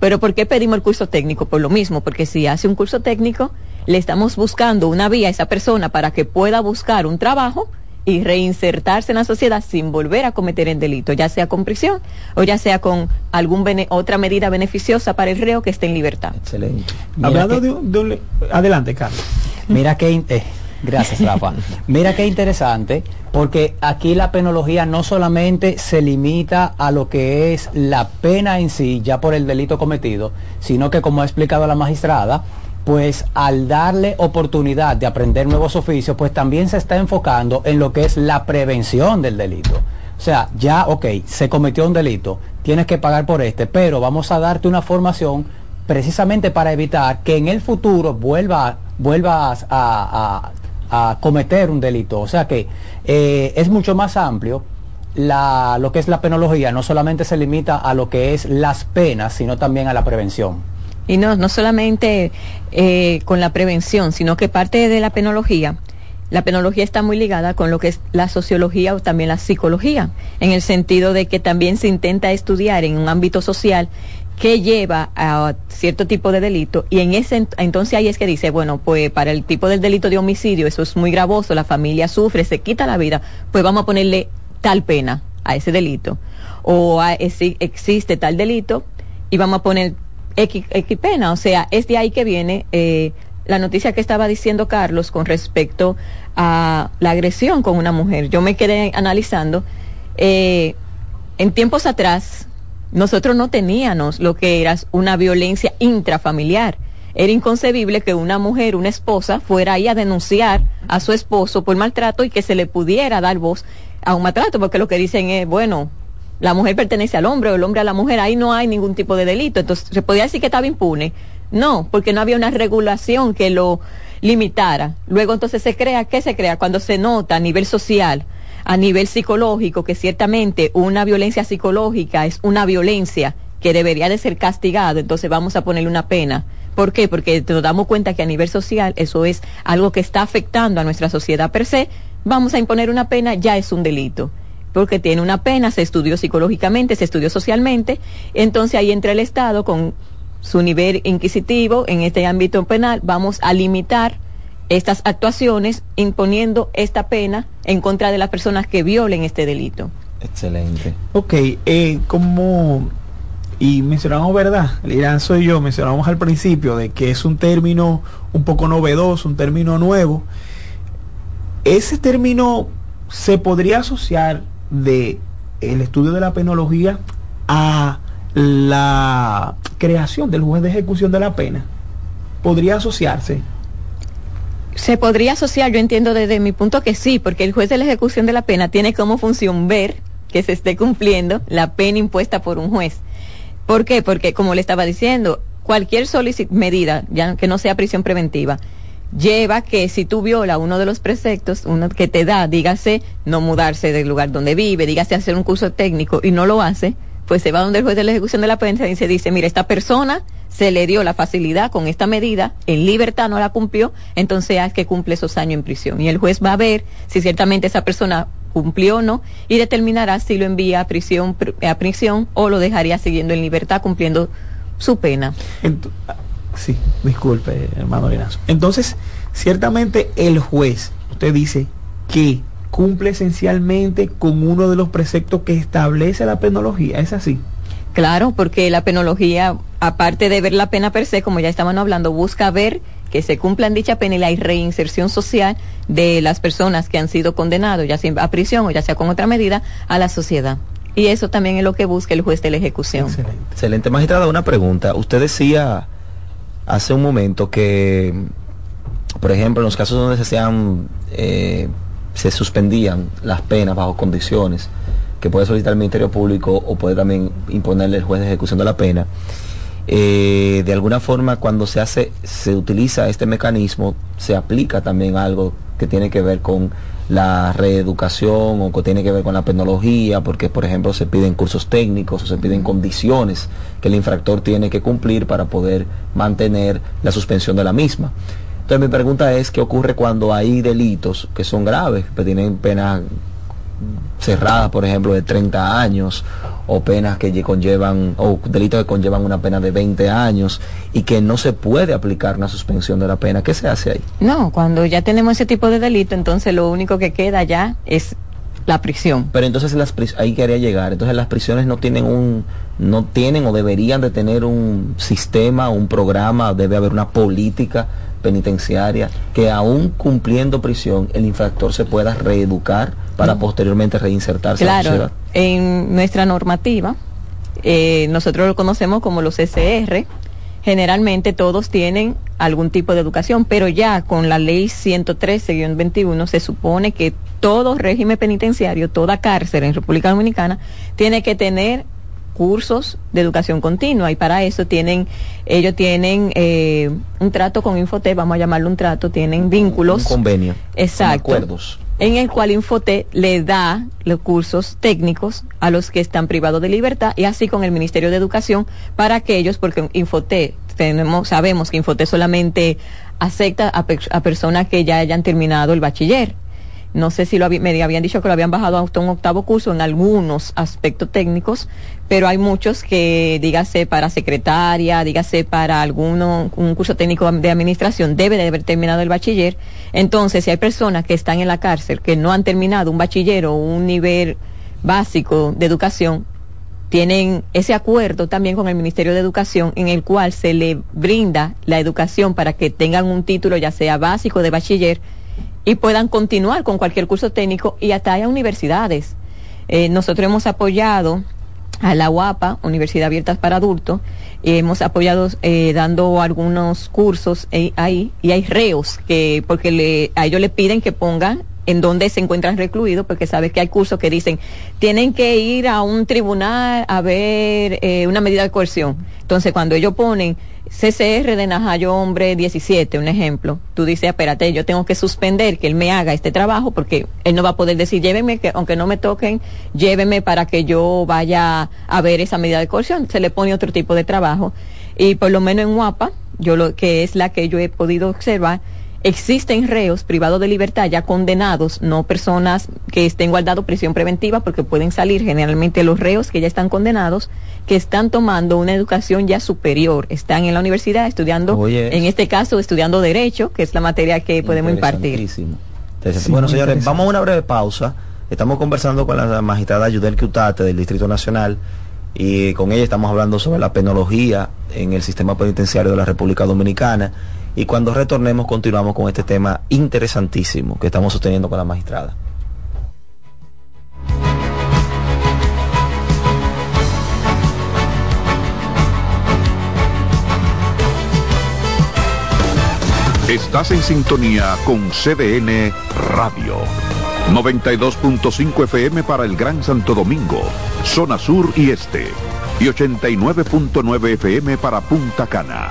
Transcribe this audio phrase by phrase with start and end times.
[0.00, 1.44] Pero ¿por qué pedimos el curso técnico?
[1.46, 3.52] Por lo mismo, porque si hace un curso técnico,
[3.86, 7.70] le estamos buscando una vía a esa persona para que pueda buscar un trabajo
[8.06, 12.00] y reinsertarse en la sociedad sin volver a cometer el delito, ya sea con prisión
[12.34, 16.32] o ya sea con algún otra medida beneficiosa para el reo que esté en libertad.
[16.34, 16.92] Excelente.
[17.22, 18.18] Hablando de, un- de un-
[18.50, 19.20] adelante, Carlos.
[19.70, 20.42] Mira qué eh,
[20.82, 21.52] gracias Rafa.
[21.86, 27.70] Mira qué interesante porque aquí la penología no solamente se limita a lo que es
[27.72, 31.76] la pena en sí ya por el delito cometido, sino que como ha explicado la
[31.76, 32.42] magistrada,
[32.84, 37.92] pues al darle oportunidad de aprender nuevos oficios, pues también se está enfocando en lo
[37.92, 39.76] que es la prevención del delito.
[40.18, 44.32] O sea, ya, ok, se cometió un delito, tienes que pagar por este, pero vamos
[44.32, 45.46] a darte una formación
[45.86, 50.50] precisamente para evitar que en el futuro vuelva, vuelvas a,
[50.90, 52.20] a- a cometer un delito.
[52.20, 52.66] O sea que
[53.04, 54.62] eh, es mucho más amplio
[55.14, 58.84] la, lo que es la penología, no solamente se limita a lo que es las
[58.84, 60.62] penas, sino también a la prevención.
[61.06, 62.30] Y no, no solamente
[62.72, 65.76] eh, con la prevención, sino que parte de la penología,
[66.30, 70.10] la penología está muy ligada con lo que es la sociología o también la psicología,
[70.38, 73.88] en el sentido de que también se intenta estudiar en un ámbito social
[74.40, 78.26] que lleva a cierto tipo de delito y en ese ent- entonces ahí es que
[78.26, 81.64] dice, bueno, pues para el tipo del delito de homicidio eso es muy gravoso, la
[81.64, 83.20] familia sufre, se quita la vida,
[83.52, 84.28] pues vamos a ponerle
[84.62, 86.18] tal pena a ese delito
[86.62, 88.84] o a existe tal delito
[89.28, 89.94] y vamos a poner
[90.36, 90.64] X
[91.00, 91.32] pena.
[91.32, 93.12] O sea, es de ahí que viene eh,
[93.44, 95.96] la noticia que estaba diciendo Carlos con respecto
[96.34, 98.30] a la agresión con una mujer.
[98.30, 99.64] Yo me quedé analizando.
[100.16, 100.76] eh,
[101.38, 102.48] en tiempos atrás,
[102.92, 106.76] nosotros no teníamos lo que era una violencia intrafamiliar.
[107.14, 111.76] Era inconcebible que una mujer, una esposa, fuera ahí a denunciar a su esposo por
[111.76, 113.64] maltrato y que se le pudiera dar voz
[114.04, 115.90] a un maltrato, porque lo que dicen es, bueno,
[116.40, 118.94] la mujer pertenece al hombre o el hombre a la mujer, ahí no hay ningún
[118.94, 119.60] tipo de delito.
[119.60, 121.12] Entonces, ¿se podía decir que estaba impune?
[121.50, 123.80] No, porque no había una regulación que lo
[124.20, 124.94] limitara.
[125.06, 126.58] Luego entonces se crea, ¿qué se crea?
[126.58, 128.24] Cuando se nota a nivel social,
[128.70, 134.36] a nivel psicológico, que ciertamente una violencia psicológica es una violencia que debería de ser
[134.36, 136.44] castigada, entonces vamos a ponerle una pena.
[136.76, 137.08] ¿Por qué?
[137.08, 140.84] Porque nos damos cuenta que a nivel social eso es algo que está afectando a
[140.84, 141.88] nuestra sociedad per se,
[142.22, 144.30] vamos a imponer una pena, ya es un delito
[144.72, 147.98] porque tiene una pena, se estudió psicológicamente, se estudió socialmente,
[148.34, 149.94] entonces ahí entra el Estado con
[150.42, 154.20] su nivel inquisitivo en este ámbito penal, vamos a limitar
[154.70, 159.90] estas actuaciones imponiendo esta pena en contra de las personas que violen este delito.
[160.22, 160.94] Excelente.
[161.12, 161.34] Ok,
[161.66, 162.88] eh, como
[163.58, 168.00] y mencionamos verdad, Irán soy yo, mencionamos al principio de que es un término
[168.32, 170.22] un poco novedoso, un término nuevo.
[171.64, 172.68] Ese término
[173.10, 175.18] se podría asociar de
[175.60, 177.00] el estudio de la penología
[177.48, 177.98] a
[178.32, 181.64] la creación del juez de ejecución de la pena.
[182.42, 183.42] Podría asociarse.
[184.74, 187.84] Se podría asociar, yo entiendo desde mi punto que sí, porque el juez de la
[187.84, 189.96] ejecución de la pena tiene como función ver
[190.28, 192.98] que se esté cumpliendo la pena impuesta por un juez.
[193.66, 194.02] ¿Por qué?
[194.02, 196.06] Porque, como le estaba diciendo, cualquier
[196.50, 198.58] medida, ya que no sea prisión preventiva,
[199.16, 203.40] lleva que si tú viola uno de los preceptos, uno que te da, dígase no
[203.40, 206.94] mudarse del lugar donde vive, dígase hacer un curso técnico y no lo hace,
[207.26, 209.30] pues se va donde el juez de la ejecución de la pena y se dice,
[209.30, 213.48] mira, esta persona se le dio la facilidad con esta medida, en libertad no la
[213.50, 216.00] cumplió, entonces haz que cumple esos años en prisión.
[216.00, 220.18] Y el juez va a ver si ciertamente esa persona cumplió o no y determinará
[220.18, 224.28] si lo envía a prisión, pr- a prisión o lo dejaría siguiendo en libertad cumpliendo
[224.76, 225.34] su pena.
[226.56, 228.40] Sí, disculpe, hermano Linazo.
[228.48, 228.96] Entonces,
[229.32, 231.68] ciertamente el juez, usted dice
[232.12, 232.40] que
[232.70, 237.38] cumple esencialmente con uno de los preceptos que establece la penología, ¿es así?
[237.92, 242.12] Claro, porque la penología, aparte de ver la pena per se, como ya estaban hablando,
[242.12, 242.80] busca ver
[243.10, 245.56] que se cumplan dicha pena y la reinserción social
[245.88, 249.08] de las personas que han sido condenados, ya sea a prisión o ya sea con
[249.08, 250.58] otra medida, a la sociedad.
[250.94, 253.08] Y eso también es lo que busca el juez de la ejecución.
[253.52, 254.94] Excelente, magistrada, una pregunta.
[254.94, 255.88] Usted decía
[256.66, 258.14] hace un momento que,
[259.20, 261.68] por ejemplo, en los casos donde se sean, eh,
[262.14, 264.68] se suspendían las penas bajo condiciones
[265.20, 268.64] que puede solicitar el Ministerio Público o puede también imponerle el juez de ejecución de
[268.64, 269.06] la pena,
[269.86, 275.52] eh, de alguna forma cuando se hace, se utiliza este mecanismo, se aplica también algo
[275.78, 276.70] que tiene que ver con
[277.08, 281.34] la reeducación o que tiene que ver con la tecnología, porque por ejemplo se piden
[281.34, 283.48] cursos técnicos o se piden condiciones
[283.80, 288.12] que el infractor tiene que cumplir para poder mantener la suspensión de la misma.
[288.62, 293.02] Entonces mi pregunta es, ¿qué ocurre cuando hay delitos que son graves, que tienen penas
[294.18, 296.24] cerradas, por ejemplo, de 30 años
[296.66, 300.60] o penas que lle- conllevan, o delitos que conllevan una pena de 20 años
[300.92, 303.42] y que no se puede aplicar una suspensión de la pena.
[303.42, 304.00] ¿Qué se hace ahí?
[304.20, 308.14] No, cuando ya tenemos ese tipo de delito, entonces lo único que queda ya es
[308.66, 309.30] la prisión.
[309.32, 310.92] Pero entonces las ahí quería llegar.
[310.92, 312.44] Entonces las prisiones no tienen un,
[312.78, 317.88] no tienen o deberían de tener un sistema, un programa, debe haber una política
[318.22, 324.80] penitenciaria que aún cumpliendo prisión el infractor se pueda reeducar para posteriormente reinsertarse en la
[324.80, 325.12] Claro, sociedad.
[325.34, 326.96] en nuestra normativa,
[327.62, 330.06] eh, nosotros lo conocemos como los SR,
[330.62, 336.92] generalmente todos tienen algún tipo de educación, pero ya con la ley 113-21 se supone
[336.92, 340.58] que todo régimen penitenciario, toda cárcel en República Dominicana,
[340.96, 341.84] tiene que tener
[342.40, 345.06] cursos de educación continua y para eso tienen
[345.44, 346.88] ellos tienen eh,
[347.18, 350.54] un trato con Infotep, vamos a llamarlo un trato, tienen vínculos Un convenio.
[350.74, 351.24] Exacto.
[351.24, 351.78] Con acuerdos.
[351.98, 356.70] en el cual Infotep le da los cursos técnicos a los que están privados de
[356.70, 358.66] libertad y así con el Ministerio de Educación
[358.96, 362.78] para aquellos, porque Infotep, tenemos, sabemos que Infotep solamente
[363.18, 366.34] acepta a, per- a personas que ya hayan terminado el bachiller.
[366.92, 369.70] No sé si lo me habían dicho que lo habían bajado hasta un octavo curso
[369.72, 371.68] en algunos aspectos técnicos,
[372.10, 378.16] pero hay muchos que, dígase para secretaria, dígase para alguno, un curso técnico de administración,
[378.16, 379.56] debe de haber terminado el bachiller.
[379.92, 383.46] Entonces, si hay personas que están en la cárcel que no han terminado un bachiller
[383.46, 384.38] o un nivel
[384.82, 386.26] básico de educación,
[386.88, 391.54] tienen ese acuerdo también con el Ministerio de Educación en el cual se le brinda
[391.64, 395.00] la educación para que tengan un título ya sea básico de bachiller
[395.64, 399.14] y puedan continuar con cualquier curso técnico y hasta haya universidades.
[399.68, 401.22] Eh, nosotros hemos apoyado
[401.80, 404.00] a la UAPA, Universidad Abierta para Adultos,
[404.42, 410.26] hemos apoyado eh, dando algunos cursos eh, ahí y hay reos que porque le, a
[410.26, 413.98] ellos le piden que pongan en donde se encuentran recluidos, porque sabes que hay cursos
[413.98, 414.38] que dicen
[414.78, 418.96] tienen que ir a un tribunal a ver eh, una medida de coerción.
[419.20, 420.36] Entonces, cuando ellos ponen
[420.70, 425.66] CCR de Najayo Hombre 17, un ejemplo, tú dices, espérate, yo tengo que suspender que
[425.66, 428.76] él me haga este trabajo porque él no va a poder decir, llévenme, que aunque
[428.76, 429.40] no me toquen,
[429.74, 433.08] llévenme para que yo vaya a ver esa medida de coerción.
[433.10, 434.52] Se le pone otro tipo de trabajo.
[434.96, 438.08] Y por lo menos en Guapa, yo lo que es la que yo he podido
[438.08, 438.60] observar,
[439.02, 444.62] existen reos privados de libertad ya condenados, no personas que estén guardado prisión preventiva, porque
[444.62, 447.30] pueden salir generalmente los reos que ya están condenados,
[447.66, 451.96] que están tomando una educación ya superior, están en la universidad estudiando, Oye.
[451.96, 455.28] en este caso estudiando derecho, que es la materia que podemos impartir.
[455.28, 455.46] Sí,
[456.28, 457.94] bueno, señores, vamos a una breve pausa.
[458.30, 461.58] Estamos conversando con la magistrada Yudel Cutate del Distrito Nacional
[462.14, 466.44] y con ella estamos hablando sobre la penología en el sistema penitenciario de la República
[466.44, 467.12] Dominicana.
[467.56, 472.16] Y cuando retornemos continuamos con este tema interesantísimo que estamos sosteniendo con la magistrada.
[483.30, 485.72] Estás en sintonía con CDN
[486.16, 486.56] Radio.
[487.32, 490.42] 92.5 FM para el Gran Santo Domingo,
[490.82, 492.08] zona sur y este.
[492.58, 495.70] Y 89.9 FM para Punta Cana.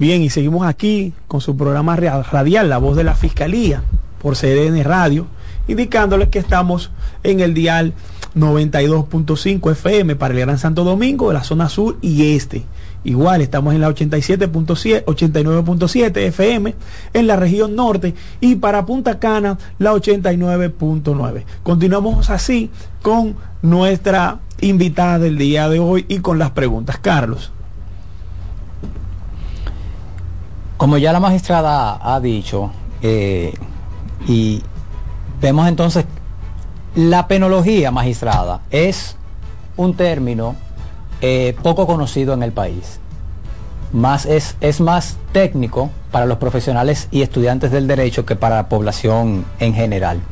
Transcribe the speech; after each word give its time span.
Bien, 0.00 0.22
y 0.22 0.30
seguimos 0.30 0.66
aquí 0.66 1.12
con 1.28 1.40
su 1.40 1.56
programa 1.56 1.94
ra- 1.94 2.22
radial, 2.22 2.68
La 2.70 2.78
Voz 2.78 2.96
de 2.96 3.04
la 3.04 3.14
Fiscalía, 3.14 3.82
por 4.20 4.34
CDN 4.34 4.82
Radio, 4.82 5.26
indicándoles 5.68 6.28
que 6.28 6.38
estamos 6.40 6.90
en 7.22 7.40
el 7.40 7.52
dial 7.54 7.92
92.5 8.34 9.70
FM 9.72 10.16
para 10.16 10.32
el 10.34 10.40
Gran 10.40 10.58
Santo 10.58 10.84
Domingo, 10.84 11.28
de 11.28 11.34
la 11.34 11.44
zona 11.44 11.68
sur 11.68 11.98
y 12.00 12.34
este. 12.34 12.64
Igual 13.04 13.40
estamos 13.42 13.74
en 13.74 13.80
la 13.82 13.88
87.7, 13.90 15.04
89.7 15.04 16.16
FM 16.28 16.74
en 17.12 17.26
la 17.26 17.36
región 17.36 17.74
norte 17.76 18.14
y 18.40 18.56
para 18.56 18.86
Punta 18.86 19.18
Cana 19.18 19.58
la 19.78 19.92
89.9. 19.92 21.44
Continuamos 21.62 22.30
así 22.30 22.70
con 23.02 23.36
nuestra 23.62 24.40
invitada 24.62 25.18
del 25.18 25.36
día 25.38 25.68
de 25.68 25.78
hoy 25.78 26.04
y 26.08 26.18
con 26.20 26.38
las 26.38 26.50
preguntas. 26.52 26.98
Carlos. 26.98 27.52
Como 30.80 30.96
ya 30.96 31.12
la 31.12 31.20
magistrada 31.20 31.98
ha 32.00 32.20
dicho, 32.20 32.70
eh, 33.02 33.52
y 34.26 34.62
vemos 35.38 35.68
entonces, 35.68 36.06
la 36.94 37.28
penología 37.28 37.90
magistrada 37.90 38.62
es 38.70 39.14
un 39.76 39.94
término 39.94 40.56
eh, 41.20 41.54
poco 41.62 41.86
conocido 41.86 42.32
en 42.32 42.42
el 42.42 42.52
país. 42.52 42.98
Más 43.92 44.24
es, 44.24 44.56
es 44.62 44.80
más 44.80 45.18
técnico 45.32 45.90
para 46.10 46.24
los 46.24 46.38
profesionales 46.38 47.08
y 47.10 47.20
estudiantes 47.20 47.72
del 47.72 47.86
derecho 47.86 48.24
que 48.24 48.34
para 48.34 48.56
la 48.56 48.68
población 48.70 49.44
en 49.58 49.74
general. 49.74 50.22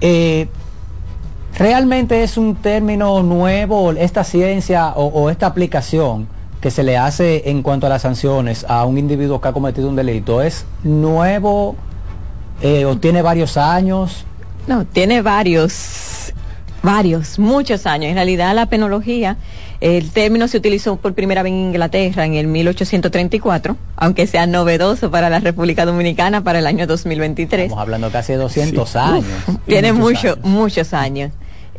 Eh, 0.00 0.48
¿Realmente 1.56 2.24
es 2.24 2.36
un 2.36 2.56
término 2.56 3.22
nuevo 3.22 3.92
esta 3.92 4.24
ciencia 4.24 4.94
o, 4.96 5.04
o 5.04 5.30
esta 5.30 5.46
aplicación 5.46 6.26
que 6.66 6.72
se 6.72 6.82
le 6.82 6.96
hace 6.96 7.48
en 7.48 7.62
cuanto 7.62 7.86
a 7.86 7.88
las 7.88 8.02
sanciones 8.02 8.66
a 8.68 8.84
un 8.86 8.98
individuo 8.98 9.40
que 9.40 9.46
ha 9.46 9.52
cometido 9.52 9.88
un 9.88 9.94
delito? 9.94 10.42
¿Es 10.42 10.64
nuevo 10.82 11.76
eh, 12.60 12.84
o 12.84 12.98
tiene 12.98 13.22
varios 13.22 13.56
años? 13.56 14.24
No, 14.66 14.84
tiene 14.84 15.22
varios, 15.22 16.32
varios, 16.82 17.38
muchos 17.38 17.86
años. 17.86 18.08
En 18.08 18.16
realidad 18.16 18.52
la 18.52 18.66
penología, 18.66 19.36
el 19.80 20.10
término 20.10 20.48
se 20.48 20.56
utilizó 20.58 20.96
por 20.96 21.14
primera 21.14 21.44
vez 21.44 21.52
en 21.52 21.68
Inglaterra 21.68 22.26
en 22.26 22.34
el 22.34 22.48
1834, 22.48 23.76
aunque 23.94 24.26
sea 24.26 24.48
novedoso 24.48 25.08
para 25.08 25.30
la 25.30 25.38
República 25.38 25.86
Dominicana 25.86 26.42
para 26.42 26.58
el 26.58 26.66
año 26.66 26.88
2023. 26.88 27.66
Estamos 27.66 27.80
hablando 27.80 28.10
casi 28.10 28.32
de 28.32 28.38
200 28.38 28.96
años. 28.96 29.24
Tiene 29.66 29.92
Muchos 29.92 30.36
mucho, 30.36 30.48
muchos 30.48 30.92
años. 30.94 31.30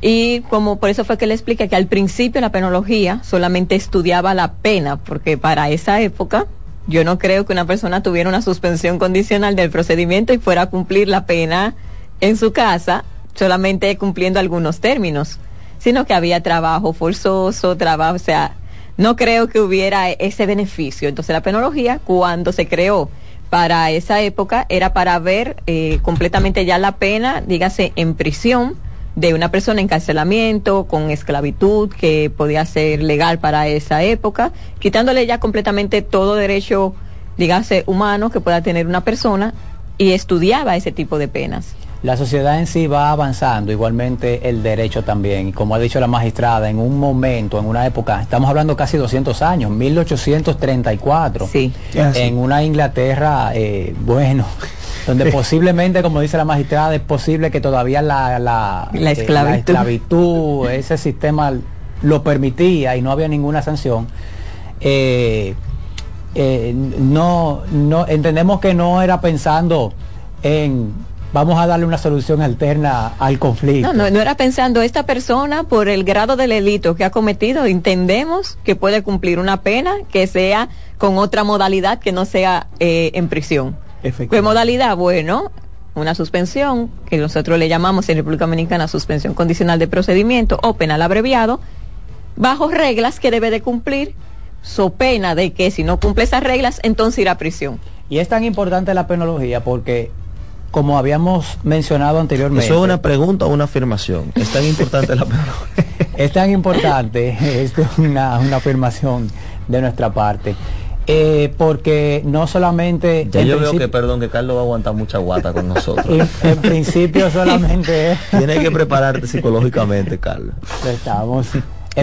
Y 0.01 0.41
como 0.49 0.79
por 0.79 0.89
eso 0.89 1.03
fue 1.05 1.17
que 1.17 1.27
le 1.27 1.33
expliqué 1.33 1.67
que 1.67 1.75
al 1.75 1.87
principio 1.87 2.41
la 2.41 2.51
penología 2.51 3.21
solamente 3.23 3.75
estudiaba 3.75 4.33
la 4.33 4.53
pena, 4.53 4.97
porque 4.97 5.37
para 5.37 5.69
esa 5.69 6.01
época 6.01 6.47
yo 6.87 7.03
no 7.03 7.17
creo 7.17 7.45
que 7.45 7.53
una 7.53 7.65
persona 7.65 8.01
tuviera 8.01 8.29
una 8.29 8.41
suspensión 8.41 8.99
condicional 8.99 9.55
del 9.55 9.69
procedimiento 9.69 10.33
y 10.33 10.37
fuera 10.37 10.63
a 10.63 10.69
cumplir 10.69 11.07
la 11.07 11.25
pena 11.25 11.75
en 12.21 12.37
su 12.37 12.53
casa, 12.53 13.03
solamente 13.35 13.95
cumpliendo 13.97 14.39
algunos 14.39 14.79
términos, 14.79 15.39
sino 15.79 16.05
que 16.05 16.13
había 16.13 16.41
trabajo 16.41 16.93
forzoso, 16.93 17.75
trabajo, 17.75 18.15
o 18.15 18.19
sea, 18.19 18.55
no 18.97 19.15
creo 19.15 19.47
que 19.47 19.59
hubiera 19.59 20.09
ese 20.09 20.45
beneficio. 20.45 21.09
Entonces 21.09 21.33
la 21.33 21.41
penología, 21.41 21.99
cuando 22.03 22.51
se 22.51 22.67
creó 22.67 23.09
para 23.49 23.91
esa 23.91 24.21
época, 24.21 24.65
era 24.69 24.93
para 24.93 25.19
ver 25.19 25.57
eh, 25.67 25.99
completamente 26.01 26.65
ya 26.65 26.77
la 26.77 26.93
pena, 26.93 27.41
dígase, 27.41 27.93
en 27.95 28.15
prisión 28.15 28.75
de 29.17 29.33
una 29.33 29.49
persona 29.49 29.81
en 29.81 29.85
encarcelamiento, 29.85 30.85
con 30.85 31.09
esclavitud, 31.09 31.89
que 31.89 32.29
podía 32.29 32.63
ser 32.65 33.01
legal 33.01 33.39
para 33.39 33.67
esa 33.67 34.03
época, 34.03 34.51
quitándole 34.77 35.25
ya 35.25 35.39
completamente 35.39 36.03
todo 36.03 36.35
derecho, 36.35 36.93
dígase, 37.35 37.83
humano 37.87 38.29
que 38.29 38.41
pueda 38.41 38.61
tener 38.61 38.85
una 38.85 39.03
persona, 39.03 39.55
y 39.97 40.11
estudiaba 40.11 40.75
ese 40.75 40.91
tipo 40.91 41.17
de 41.17 41.27
penas. 41.27 41.73
La 42.03 42.15
sociedad 42.15 42.59
en 42.59 42.67
sí 42.67 42.85
va 42.85 43.09
avanzando, 43.09 43.71
igualmente 43.71 44.47
el 44.47 44.61
derecho 44.61 45.03
también. 45.03 45.47
Y 45.47 45.51
como 45.51 45.73
ha 45.73 45.79
dicho 45.79 45.99
la 45.99 46.05
magistrada, 46.05 46.69
en 46.69 46.77
un 46.77 46.99
momento, 46.99 47.57
en 47.57 47.65
una 47.65 47.87
época, 47.87 48.21
estamos 48.21 48.47
hablando 48.47 48.77
casi 48.77 48.97
200 48.97 49.41
años, 49.41 49.71
1834. 49.71 51.47
Sí. 51.51 51.73
En 51.95 52.37
una 52.37 52.61
Inglaterra, 52.63 53.49
eh, 53.55 53.95
bueno, 53.99 54.45
donde 55.07 55.31
posiblemente, 55.31 56.03
como 56.03 56.19
dice 56.19 56.37
la 56.37 56.45
magistrada, 56.45 56.93
es 56.93 57.01
posible 57.01 57.49
que 57.49 57.61
todavía 57.61 58.01
la, 58.01 58.37
la, 58.39 58.89
La 58.93 59.09
eh, 59.09 59.13
esclavitud. 59.13 59.57
esclavitud, 59.57 60.69
ese 60.69 60.97
sistema 60.97 61.53
lo 62.01 62.23
permitía 62.23 62.95
y 62.97 63.01
no 63.01 63.11
había 63.11 63.27
ninguna 63.27 63.61
sanción. 63.61 64.07
Eh, 64.81 65.55
eh, 66.35 66.73
no, 66.75 67.63
no, 67.71 68.05
entendemos 68.07 68.59
que 68.59 68.73
no 68.73 69.01
era 69.01 69.21
pensando 69.21 69.93
en 70.43 70.93
vamos 71.33 71.59
a 71.59 71.67
darle 71.67 71.85
una 71.85 71.97
solución 71.97 72.41
alterna 72.41 73.13
al 73.19 73.39
conflicto. 73.39 73.93
No, 73.93 74.03
no, 74.03 74.09
no 74.09 74.21
era 74.21 74.35
pensando, 74.35 74.81
esta 74.81 75.03
persona, 75.03 75.63
por 75.63 75.89
el 75.89 76.03
grado 76.03 76.35
del 76.35 76.51
delito 76.51 76.95
que 76.95 77.03
ha 77.03 77.11
cometido, 77.11 77.65
entendemos 77.65 78.57
que 78.63 78.75
puede 78.75 79.03
cumplir 79.03 79.39
una 79.39 79.61
pena 79.61 79.95
que 80.11 80.27
sea 80.27 80.69
con 80.97 81.17
otra 81.17 81.43
modalidad 81.43 81.99
que 81.99 82.11
no 82.11 82.25
sea 82.25 82.67
eh, 82.79 83.11
en 83.13 83.27
prisión. 83.29 83.77
¿Qué 84.01 84.41
modalidad? 84.41 84.95
Bueno, 84.95 85.51
una 85.95 86.13
suspensión, 86.13 86.91
que 87.09 87.17
nosotros 87.17 87.57
le 87.57 87.67
llamamos 87.67 88.07
en 88.09 88.17
República 88.17 88.45
Dominicana 88.45 88.87
suspensión 88.87 89.33
condicional 89.33 89.79
de 89.79 89.87
procedimiento 89.87 90.59
o 90.61 90.75
penal 90.75 91.01
abreviado, 91.01 91.59
bajo 92.35 92.69
reglas 92.69 93.19
que 93.19 93.31
debe 93.31 93.49
de 93.49 93.61
cumplir, 93.61 94.13
so 94.61 94.91
pena 94.91 95.33
de 95.33 95.53
que 95.53 95.71
si 95.71 95.83
no 95.83 95.99
cumple 95.99 96.23
esas 96.23 96.43
reglas, 96.43 96.79
entonces 96.83 97.19
irá 97.19 97.31
a 97.31 97.37
prisión. 97.37 97.79
Y 98.09 98.19
es 98.19 98.27
tan 98.27 98.43
importante 98.43 98.93
la 98.93 99.07
penología 99.07 99.63
porque, 99.63 100.11
como 100.71 100.97
habíamos 100.97 101.57
mencionado 101.63 102.19
anteriormente, 102.19 102.65
¿Eso 102.65 102.75
es 102.75 102.81
una 102.81 103.01
pregunta 103.01 103.45
o 103.45 103.49
una 103.49 103.63
afirmación? 103.63 104.31
Es 104.35 104.51
tan 104.51 104.63
importante 104.63 105.15
la 105.15 105.25
penología. 105.25 105.85
es 106.17 106.31
tan 106.31 106.51
importante, 106.51 107.37
es 107.63 107.73
una, 107.97 108.39
una 108.39 108.57
afirmación 108.57 109.29
de 109.67 109.81
nuestra 109.81 110.13
parte, 110.13 110.55
eh, 111.07 111.53
porque 111.57 112.21
no 112.25 112.47
solamente... 112.47 113.27
Ya 113.31 113.41
yo 113.41 113.59
veo 113.59 113.71
que, 113.77 113.87
perdón, 113.87 114.19
que 114.19 114.29
Carlos 114.29 114.57
va 114.57 114.59
a 114.59 114.63
aguantar 114.63 114.93
mucha 114.93 115.17
guata 115.17 115.53
con 115.53 115.67
nosotros. 115.67 116.05
en, 116.09 116.49
en 116.49 116.57
principio 116.57 117.31
solamente 117.31 118.11
es... 118.11 118.19
Tienes 118.29 118.59
que 118.59 118.71
prepararte 118.71 119.25
psicológicamente, 119.25 120.19
Carlos. 120.19 120.53
Estamos... 120.85 121.47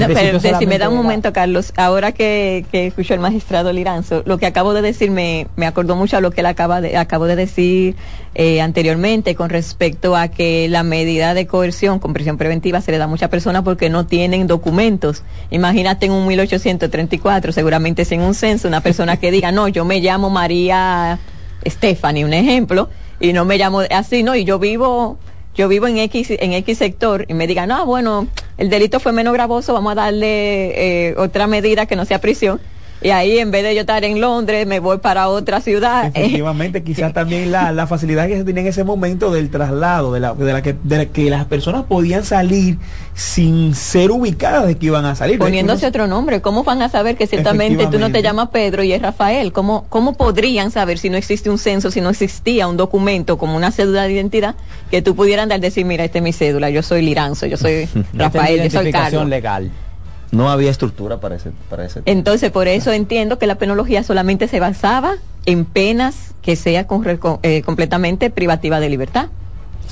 No, 0.01 0.07
pero 0.09 0.41
si 0.41 0.67
me 0.67 0.79
da 0.79 0.89
un 0.89 0.97
momento, 0.97 1.33
Carlos, 1.33 1.73
ahora 1.77 2.13
que, 2.13 2.65
que 2.73 2.89
escucho 2.89 3.15
el 3.15 3.21
magistrado 3.21 3.73
Liranzo, 3.73 4.23
lo 4.27 4.39
que 4.39 4.47
acabo 4.47 4.75
de 4.75 4.83
decir 4.83 5.11
me, 5.11 5.47
me 5.57 5.67
acordó 5.67 5.95
mucho 5.95 6.17
a 6.17 6.21
lo 6.21 6.33
que 6.33 6.41
él 6.41 6.47
acaba 6.47 6.81
de, 6.81 6.97
acabo 6.97 7.27
de 7.27 7.37
decir 7.37 7.95
eh, 8.35 8.61
anteriormente 8.61 9.35
con 9.37 9.51
respecto 9.51 10.17
a 10.17 10.29
que 10.29 10.69
la 10.69 10.83
medida 10.83 11.35
de 11.35 11.47
coerción 11.47 12.01
con 12.01 12.13
prisión 12.13 12.39
preventiva 12.39 12.81
se 12.81 12.91
le 12.91 12.99
da 12.99 13.05
a 13.05 13.09
muchas 13.09 13.29
personas 13.29 13.63
porque 13.63 13.89
no 13.89 14.07
tienen 14.07 14.47
documentos. 14.47 15.23
Imagínate 15.51 16.07
en 16.07 16.13
un 16.13 16.27
1834, 16.27 17.53
seguramente 17.53 18.05
sin 18.05 18.21
un 18.21 18.35
censo, 18.35 18.67
una 18.67 18.81
persona 18.81 19.17
que 19.19 19.31
diga, 19.31 19.53
no, 19.53 19.69
yo 19.69 19.85
me 19.85 20.01
llamo 20.01 20.29
María 20.29 21.19
Stephanie, 21.65 22.25
un 22.25 22.35
ejemplo, 22.35 22.89
y 23.21 23.33
no 23.33 23.45
me 23.45 23.59
llamo 23.59 23.83
así, 23.91 24.23
no, 24.23 24.35
y 24.35 24.45
yo 24.45 24.59
vivo 24.59 25.19
yo 25.55 25.69
vivo 25.69 25.87
en 25.87 25.99
X, 25.99 26.31
en 26.31 26.53
X 26.53 26.79
sector 26.79 27.27
y 27.29 27.35
me 27.35 27.47
digan, 27.47 27.69
no, 27.69 27.87
bueno, 27.87 28.27
el 28.59 28.71
delito 28.71 29.01
fue 29.01 29.13
menos 29.13 29.33
gravoso, 29.33 29.73
vamos 29.73 29.93
a 29.93 29.95
darle 29.95 31.09
eh, 31.09 31.15
otra 31.17 31.47
medida 31.47 31.87
que 31.87 31.97
no 31.97 32.05
sea 32.05 32.21
prisión. 32.21 32.61
Y 33.05 33.11
ahí 33.11 33.37
en 33.37 33.51
vez 33.51 33.63
de 33.63 33.75
yo 33.75 33.83
estar 33.83 34.03
en 34.03 34.19
Londres, 34.19 34.67
me 34.67 34.81
voy 34.81 34.97
para 34.97 35.29
otra 35.29 35.61
ciudad. 35.61 36.07
Efectivamente, 36.15 36.83
quizás 36.83 37.13
también 37.13 37.53
la, 37.53 37.71
la 37.71 37.87
facilidad 37.87 38.27
que 38.27 38.39
se 38.39 38.45
tenía 38.45 38.63
en 38.63 38.69
ese 38.69 38.83
momento 38.83 39.31
del 39.31 39.51
traslado, 39.51 40.15
de 40.15 40.21
la, 40.21 40.33
de 40.33 40.51
la 40.51 40.63
que, 40.63 40.75
de 40.83 40.97
la 40.97 41.05
que 41.05 41.29
las 41.29 41.45
personas 41.45 41.85
podían 41.85 42.25
salir 42.25 42.79
sin 43.13 43.75
ser 43.75 44.11
ubicadas 44.11 44.67
de 44.67 44.79
que 44.79 44.87
iban 44.87 45.05
a 45.05 45.15
salir. 45.15 45.39
Poniéndose 45.39 45.87
otro 45.87 46.07
nombre, 46.07 46.41
¿cómo 46.41 46.65
van 46.65 46.81
a 46.81 46.89
saber 46.89 47.17
que 47.17 47.27
ciertamente 47.27 47.87
tú 47.89 47.99
no 47.99 48.11
te 48.11 48.23
llamas 48.23 48.49
Pedro 48.49 48.83
y 48.83 48.95
es 48.95 49.03
Rafael? 49.03 49.53
¿Cómo, 49.53 49.85
¿Cómo 49.91 50.15
podrían 50.15 50.71
saber 50.71 50.97
si 50.97 51.11
no 51.11 51.19
existe 51.19 51.51
un 51.51 51.59
censo, 51.59 51.91
si 51.91 52.01
no 52.01 52.09
existía 52.09 52.69
un 52.69 52.79
documento 52.79 53.37
como 53.37 53.55
una 53.55 53.71
cédula 53.71 54.05
de 54.05 54.15
identidad 54.15 54.55
que 54.91 55.03
tú 55.03 55.15
pudieran 55.15 55.51
dar 55.51 55.61
decir, 55.61 55.85
mira, 55.85 56.05
esta 56.05 56.21
es 56.21 56.25
mi 56.25 56.33
cédula, 56.33 56.71
yo 56.71 56.83
soy 56.83 57.03
Liranzo, 57.03 57.45
yo 57.45 57.59
soy 57.59 57.87
Rafael, 58.15 58.63
yo 58.63 58.81
soy 58.81 58.91
Carlos? 58.91 59.29
legal. 59.29 59.71
No 60.35 60.51
había 60.51 60.71
estructura 60.71 61.19
para 61.21 61.37
ese, 61.37 61.53
para 61.71 61.85
ese 61.85 62.03
Entonces, 62.07 62.51
por 62.51 62.69
eso 62.69 62.93
entiendo 62.93 63.39
que 63.39 63.47
la 63.47 63.55
penología 63.57 64.03
solamente 64.03 64.49
se 64.49 64.61
basaba 64.61 65.15
en 65.47 65.65
penas 65.65 66.35
que 66.43 66.57
sea 66.57 66.87
con- 66.87 67.05
eh, 67.43 67.63
completamente 67.63 68.31
privativa 68.31 68.81
de 68.81 68.89
libertad. 68.89 69.27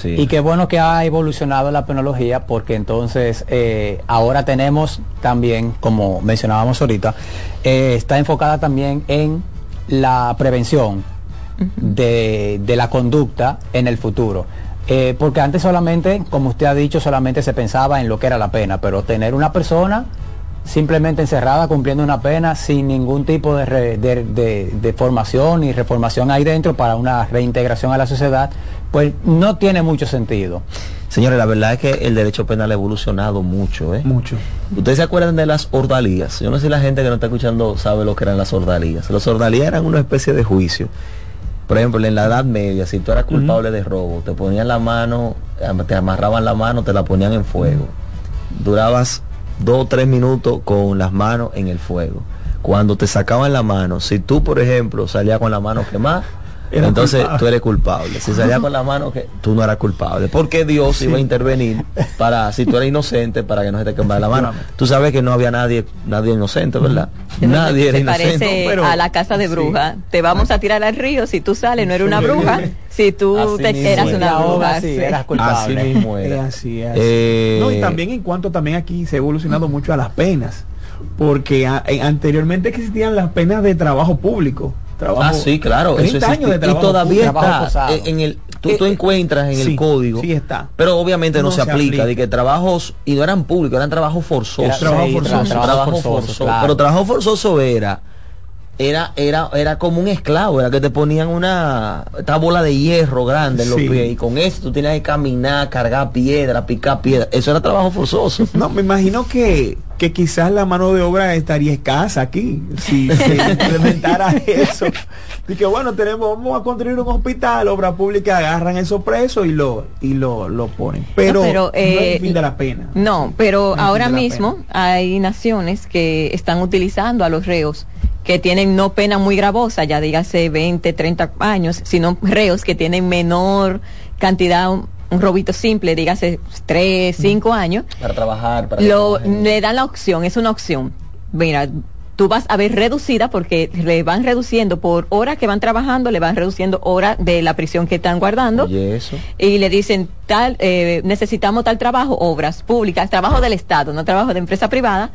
Y 0.05 0.27
qué 0.27 0.41
bueno 0.41 0.69
que 0.69 0.81
ha 0.81 1.05
evolucionado 1.05 1.71
la 1.71 1.85
penología 1.87 2.47
porque 2.47 2.75
entonces 2.75 3.45
eh, 3.49 4.01
ahora 4.07 4.45
tenemos 4.45 5.01
también, 5.21 5.75
como 5.81 6.21
mencionábamos 6.23 6.81
ahorita, 6.81 7.15
eh, 7.63 7.95
está 7.97 8.19
enfocada 8.19 8.59
también 8.59 9.05
en 9.07 9.43
la 9.89 10.35
prevención 10.39 11.05
de, 11.77 12.61
de 12.65 12.77
la 12.77 12.89
conducta 12.91 13.59
en 13.73 13.87
el 13.87 13.99
futuro. 13.99 14.47
Eh, 14.89 15.15
porque 15.19 15.41
antes 15.41 15.63
solamente, 15.63 16.25
como 16.31 16.49
usted 16.51 16.67
ha 16.67 16.75
dicho, 16.75 16.99
solamente 16.99 17.43
se 17.43 17.53
pensaba 17.55 18.01
en 18.01 18.09
lo 18.09 18.19
que 18.19 18.27
era 18.27 18.39
la 18.39 18.51
pena, 18.51 18.81
pero 18.81 19.03
tener 19.05 19.35
una 19.35 19.53
persona 19.53 20.07
simplemente 20.65 21.23
encerrada 21.23 21.67
cumpliendo 21.69 22.03
una 22.05 22.21
pena 22.21 22.55
sin 22.55 22.87
ningún 22.89 23.25
tipo 23.25 23.57
de, 23.57 23.65
re- 23.67 23.97
de- 23.99 24.25
de- 24.25 24.71
de 24.81 24.93
formación 24.93 25.65
y 25.65 25.73
reformación 25.73 26.31
ahí 26.31 26.45
dentro 26.45 26.75
para 26.75 26.97
una 26.97 27.25
reintegración 27.27 27.93
a 27.93 27.99
la 27.99 28.07
sociedad, 28.07 28.51
pues 28.91 29.13
no 29.25 29.57
tiene 29.57 29.83
mucho 29.83 30.07
sentido. 30.07 30.63
Señores, 31.09 31.37
la 31.39 31.45
verdad 31.47 31.75
es 31.75 31.79
que 31.79 31.91
el 32.07 32.15
derecho 32.15 32.47
penal 32.47 32.71
ha 32.71 32.75
evolucionado 32.75 33.43
mucho, 33.43 33.95
¿eh? 33.95 34.01
Mucho. 34.05 34.37
¿Ustedes 34.75 34.97
se 34.99 35.03
acuerdan 35.03 35.37
de 35.37 35.45
las 35.47 35.69
ordalías? 35.71 36.41
Yo 36.41 36.51
no 36.51 36.57
sé 36.57 36.63
si 36.63 36.69
la 36.71 36.81
gente 36.81 37.03
que 37.03 37.09
no 37.09 37.15
está 37.15 37.27
escuchando 37.27 37.77
sabe 37.77 38.05
lo 38.07 38.17
que 38.17 38.25
eran 38.25 38.39
las 38.39 38.53
ordalías. 38.55 39.11
Las 39.11 39.27
ordalías 39.27 39.67
eran 39.67 39.85
una 39.85 39.99
especie 39.99 40.33
de 40.33 40.43
juicio. 40.43 40.89
Por 41.67 41.77
ejemplo, 41.79 42.05
en 42.07 42.15
la 42.15 42.25
Edad 42.27 42.45
Media, 42.45 42.87
si 42.87 42.99
tú 42.99 43.13
eras 43.13 43.25
culpable 43.25 43.71
de 43.71 43.83
robo, 43.85 44.23
te 44.25 44.33
ponían 44.33 44.69
la 44.69 44.79
mano, 44.79 45.37
te 45.87 45.95
amarraban 45.95 46.45
la 46.45 46.55
mano, 46.55 46.83
te 46.83 46.93
la 46.95 47.05
ponían 47.05 47.33
en 47.35 47.45
fuego. 47.45 47.89
Durabas 48.65 49.23
dos 49.59 49.85
o 49.85 49.87
tres 49.87 50.07
minutos 50.07 50.61
con 50.65 50.99
las 50.99 51.13
manos 51.13 51.51
en 51.55 51.69
el 51.69 51.79
fuego. 51.79 52.23
Cuando 52.63 52.97
te 52.97 53.07
sacaban 53.07 53.53
la 53.53 53.63
mano, 53.63 54.01
si 54.01 54.19
tú, 54.19 54.45
por 54.45 54.61
ejemplo, 54.61 55.09
salías 55.09 55.39
con 55.39 55.51
la 55.51 55.61
mano 55.61 55.85
quemada, 55.91 56.25
Era 56.73 56.89
entonces 56.89 57.21
culpable. 57.21 57.39
tú 57.39 57.47
eres 57.47 57.61
culpable. 57.61 58.21
Si 58.21 58.33
salías 58.33 58.59
con 58.59 58.73
la 58.73 58.83
mano 58.83 59.13
que 59.13 59.27
tú 59.43 59.55
no 59.55 59.63
eras 59.63 59.77
culpable. 59.77 60.29
Porque 60.29 60.65
Dios 60.65 60.97
Sí. 60.97 61.05
iba 61.05 61.19
a 61.19 61.21
intervenir 61.21 61.85
para, 62.17 62.51
si 62.53 62.65
tú 62.65 62.77
eres 62.79 62.89
inocente, 62.89 63.43
para 63.43 63.63
que 63.63 63.71
no 63.71 63.79
se 63.79 63.85
te 63.85 63.95
quemara 63.95 64.21
la 64.21 64.29
mano. 64.31 64.53
Tú 64.77 64.87
sabes 64.87 65.13
que 65.13 65.21
no 65.21 65.33
había 65.33 65.51
nadie, 65.51 65.85
nadie 66.07 66.33
inocente, 66.33 66.79
¿verdad? 66.79 67.11
Nadie 67.41 67.89
era 67.89 67.93
Te 67.97 68.01
inocente. 68.01 68.39
parece 68.39 68.65
pero- 68.69 68.85
a 68.87 68.97
la 68.97 69.13
casa 69.13 69.37
de 69.37 69.49
bruja. 69.49 69.97
Te 70.11 70.23
vamos 70.23 70.51
a 70.51 70.59
tirar 70.59 70.83
al 70.83 70.97
río 70.97 71.27
si 71.27 71.41
tú 71.43 71.55
sales, 71.55 71.87
no 71.87 71.93
eres 71.95 72.07
una 72.07 72.21
bruja. 72.21 72.61
Si 72.89 73.13
tú 73.13 73.39
Así 73.39 73.63
te- 73.63 73.93
eras 73.93 74.07
una 74.13 74.39
bruja. 74.39 74.81
sí, 74.81 74.95
sí. 74.97 75.01
eras 75.03 75.25
culpable. 75.25 75.81
Así 75.81 75.89
mismo 75.95 76.17
era. 76.19 76.35
Es 76.49 76.55
así. 76.57 76.81
Eh, 76.83 77.59
No, 77.61 77.71
y 77.71 77.81
también 77.81 78.11
en 78.11 78.23
cuanto 78.23 78.51
también 78.51 78.77
aquí 78.77 79.05
se 79.07 79.17
ha 79.17 79.19
evolucionado 79.19 79.69
mucho 79.69 79.93
a 79.93 79.97
las 79.97 80.11
penas, 80.11 80.65
porque 81.19 81.67
a- 81.67 81.83
eh, 81.87 82.01
anteriormente 82.03 82.69
existían 82.69 83.15
las 83.17 83.31
penas 83.31 83.63
de 83.63 83.75
trabajo 83.75 84.17
público. 84.19 84.75
Trabajo, 85.03 85.23
Ah, 85.25 85.33
sí, 85.35 85.59
claro. 85.59 85.95
30 85.97 86.17
Eso 86.19 86.27
años 86.27 86.51
de 86.51 86.57
y 86.57 86.59
trabajo 86.61 86.81
todavía 86.87 87.33
público. 87.33 87.65
está 87.67 87.93
en- 87.93 88.21
el 88.21 88.39
tú, 88.61 88.71
tú 88.77 88.85
Eh, 88.85 88.89
encuentras 88.93 89.49
en 89.49 89.57
sí, 89.57 89.71
el 89.73 89.77
código 89.77 90.21
sí 90.21 90.33
está. 90.33 90.69
pero 90.77 90.97
obviamente 90.99 91.39
no, 91.39 91.47
No 91.47 91.51
se, 91.51 91.57
se 91.57 91.63
aplica, 91.71 91.87
aplica. 91.87 92.07
de 92.07 92.17
que 92.17 92.27
trabajos 92.29 92.95
y 93.05 93.15
no 93.15 93.25
eran 93.25 93.45
públicos 93.45 93.77
eran 93.77 93.91
trabajos 93.91 94.25
forzosos 94.25 94.79
Trabajo 94.79 95.07
sí, 95.07 95.13
forzoso. 95.13 95.31
trabajo, 95.45 95.65
trabajo 95.67 95.91
forzoso, 95.91 96.11
forzoso, 96.21 96.45
claro. 96.45 96.61
pero 96.63 96.77
trabajo 96.77 97.05
forzoso 97.05 97.61
era 97.61 98.01
era 98.79 99.13
era 99.17 99.51
era 99.55 99.79
como 99.79 100.01
un 100.01 100.09
esclavo 100.09 100.61
era 100.61 100.71
que 100.71 100.81
te 100.81 100.89
ponían 100.91 101.29
una 101.29 102.05
esta 102.19 102.37
bola 102.37 102.63
de 102.63 102.75
hierro 102.77 103.25
grande 103.25 103.65
en 103.65 103.71
los 103.71 103.79
Sí. 103.81 103.89
pies 103.89 104.11
y 104.13 104.17
con 104.17 104.39
eso 104.39 104.63
tú 104.63 104.73
tenías 104.73 104.95
que 104.95 105.03
caminar 105.03 105.69
cargar 105.69 106.11
piedra 106.13 106.65
picar 106.65 107.03
piedra 107.03 107.29
eso 107.33 107.51
era 107.51 107.61
trabajo 107.61 107.91
forzoso 107.91 108.47
No, 108.55 108.69
me 108.71 108.81
imagino 108.83 109.27
que, 109.29 109.77
que 110.03 110.13
quizás 110.13 110.51
la 110.51 110.67
mano 110.67 110.93
de 110.95 111.01
obra 111.01 111.37
estaría 111.37 111.73
escasa 111.73 112.23
aquí 112.23 112.61
si 112.77 113.09
se 113.09 113.37
implementara 113.53 114.33
eso. 114.49 114.87
Y 115.47 115.55
que 115.55 115.65
bueno, 115.65 115.93
tenemos, 115.93 116.37
vamos 116.37 116.61
a 116.61 116.65
construir 116.65 116.99
un 116.99 117.07
hospital, 117.07 117.69
obra 117.69 117.93
pública, 117.93 118.39
agarran 118.39 118.77
esos 118.79 119.05
presos 119.05 119.47
y 119.47 119.53
lo, 119.53 119.87
y 120.01 120.15
lo, 120.15 120.49
lo 120.49 120.67
ponen. 120.67 121.07
Pero, 121.15 121.43
No, 121.43 121.47
pero, 121.47 121.63
no 121.67 121.71
es 121.73 121.85
eh, 121.85 122.15
el 122.15 122.21
fin 122.21 122.35
de 122.35 122.43
la 122.43 122.57
pena. 122.57 122.91
No, 122.97 123.33
pero 123.37 123.77
No 123.77 123.83
ahora 123.83 124.09
mismo 124.09 124.59
hay 124.71 125.21
naciones 125.21 125.87
que 125.87 126.35
están 126.35 126.61
utilizando 126.63 127.25
a 127.25 127.29
los 127.29 127.47
reos 127.47 127.87
que 128.25 128.41
tienen 128.41 128.75
no 128.75 128.95
pena 128.95 129.19
muy 129.19 129.37
gravosa, 129.37 129.85
ya 129.85 130.01
dígase 130.01 130.49
20, 130.49 130.93
30 130.93 131.31
años, 131.39 131.81
sino 131.85 132.19
reos 132.23 132.65
que 132.65 132.75
tienen 132.75 133.09
menor 133.09 133.81
cantidad, 134.19 134.71
un, 135.13 135.21
robito 135.21 135.53
simple, 135.53 135.95
dígase 135.95 136.41
3, 136.67 137.15
5 137.17 137.53
años, 137.53 137.85
para 138.01 138.15
trabajar 138.15 138.69
para 138.69 138.83
lo, 138.83 139.19
le 139.19 139.61
dan 139.61 139.77
la 139.77 139.85
opción, 139.85 140.25
es 140.25 140.37
una 140.37 140.51
opción. 140.51 140.93
Mira, 141.33 141.69
tú 142.17 142.29
vas 142.29 142.45
a 142.49 142.57
ver 142.57 142.75
reducida 142.75 143.31
porque 143.31 143.71
le 143.75 144.03
van 144.03 144.25
reduciendo 144.25 144.81
por 144.81 145.07
hora 145.09 145.37
que 145.37 145.47
van 145.47 145.61
trabajando, 145.61 146.11
le 146.11 146.21
van 146.21 146.37
reduciendo 146.37 146.81
hora 146.83 147.17
de 147.19 147.43
la 147.43 147.57
prisión 147.57 147.87
que 147.87 147.97
están 147.97 148.19
guardando. 148.19 148.65
Oye, 148.65 148.97
eso. 148.97 149.17
Y 149.39 149.59
le 149.59 149.71
dicen 149.71 150.09
tal 150.27 150.57
eh, 150.59 151.01
necesitamos 151.05 151.65
tal 151.65 151.79
trabajo 151.79 152.15
obras 152.15 152.63
públicas 152.63 153.11
trabajo 153.11 153.41
del 153.41 153.53
estado 153.53 153.93
no 153.93 154.05
trabajo 154.05 154.33
de 154.33 154.39
empresa 154.39 154.69
privada 154.69 155.11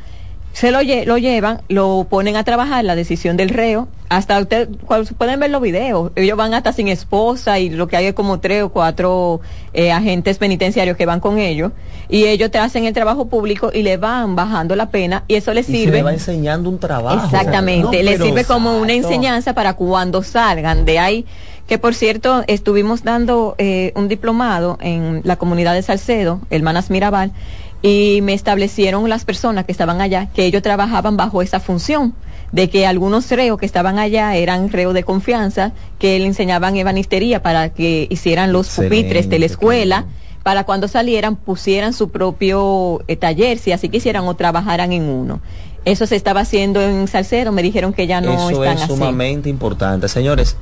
se 0.54 0.72
lo, 0.72 0.82
lle- 0.82 1.06
lo 1.06 1.18
llevan 1.20 1.62
lo 1.70 2.08
ponen 2.10 2.36
a 2.36 2.44
trabajar 2.44 2.84
la 2.84 2.96
decisión 2.96 3.38
del 3.38 3.50
reo. 3.50 3.88
Hasta 4.10 4.40
usted 4.40 4.70
pueden 5.18 5.40
ver 5.40 5.52
los 5.52 5.62
videos. 5.62 6.12
Ellos 6.16 6.36
van 6.38 6.54
hasta 6.56 6.72
sin 6.74 6.88
esposa 6.88 7.60
y 7.60 7.70
lo 7.70 7.88
que 7.88 7.98
hay 7.98 8.06
es 8.08 8.14
como 8.14 8.40
tres 8.40 8.64
o 8.64 8.70
cuatro 8.70 9.40
eh, 9.74 9.92
agentes 9.92 10.38
penitenciarios 10.40 10.98
que 10.98 11.06
van 11.06 11.20
con 11.20 11.38
ellos. 11.38 11.74
Y 12.10 12.26
ellos 12.26 12.50
te 12.50 12.58
hacen 12.58 12.86
el 12.86 12.94
trabajo 12.94 13.28
público 13.28 13.70
y 13.74 13.84
le 13.84 13.98
van 13.98 14.36
bajando 14.36 14.76
la 14.76 14.90
pena 14.90 15.24
y 15.28 15.36
eso 15.36 15.54
les 15.54 15.70
y 15.70 15.74
se 15.74 15.78
sirve 15.80 15.98
le 15.98 16.04
va 16.04 16.14
enseñando 16.14 16.70
un 16.70 16.80
trabajo. 16.80 17.24
Exactamente, 17.26 17.98
No, 17.98 18.04
le 18.04 18.12
pero- 18.14 18.26
sirve 18.26 18.46
como 18.46 18.80
una 18.80 18.94
enseñanza 18.94 19.54
para 19.54 19.74
cuando 19.76 20.24
salgan 20.24 20.86
de 20.86 20.98
ahí. 21.00 21.26
Que 21.68 21.78
por 21.78 21.94
cierto, 21.94 22.46
estuvimos 22.48 23.04
dando 23.04 23.56
eh, 23.58 23.92
un 23.96 24.08
diplomado 24.08 24.78
en 24.80 25.20
la 25.26 25.36
comunidad 25.36 25.74
de 25.74 25.82
Salcedo, 25.82 26.40
Hermanas 26.50 26.90
Mirabal, 26.90 27.34
y 27.82 28.20
me 28.24 28.34
establecieron 28.34 29.08
las 29.10 29.26
personas 29.26 29.66
que 29.66 29.72
estaban 29.72 30.02
allá 30.02 30.30
que 30.34 30.46
ellos 30.46 30.62
trabajaban 30.62 31.18
bajo 31.18 31.42
esa 31.42 31.60
función 31.60 32.14
de 32.52 32.70
que 32.70 32.88
algunos 32.88 33.30
reos 33.30 33.60
que 33.60 33.66
estaban 33.66 34.00
allá 34.00 34.36
eran 34.36 34.70
reos 34.72 34.94
de 34.94 35.04
confianza, 35.04 35.74
que 36.00 36.18
le 36.20 36.26
enseñaban 36.26 36.76
ebanistería 36.78 37.44
para 37.44 37.70
que 37.70 38.08
hicieran 38.10 38.54
los 38.54 38.70
pupitres 38.70 39.30
de 39.30 39.40
la 39.40 39.46
escuela, 39.46 40.06
para 40.44 40.64
cuando 40.64 40.88
salieran 40.88 41.36
pusieran 41.36 41.92
su 41.94 42.10
propio 42.10 43.02
eh, 43.08 43.18
taller, 43.18 43.58
si 43.58 43.74
así 43.74 43.90
quisieran, 43.90 44.26
o 44.26 44.34
trabajaran 44.36 44.94
en 44.94 45.04
uno. 45.04 45.42
Eso 45.84 46.06
se 46.06 46.16
estaba 46.16 46.42
haciendo 46.42 46.82
en 46.82 47.08
Salcedo, 47.08 47.52
me 47.52 47.62
dijeron 47.64 47.92
que 47.92 48.08
ya 48.08 48.22
no 48.22 48.34
Eso 48.34 48.64
están 48.64 48.78
es 48.78 48.84
así. 48.84 48.94
sumamente 48.94 49.50
importante. 49.50 50.08
Señores, 50.08 50.56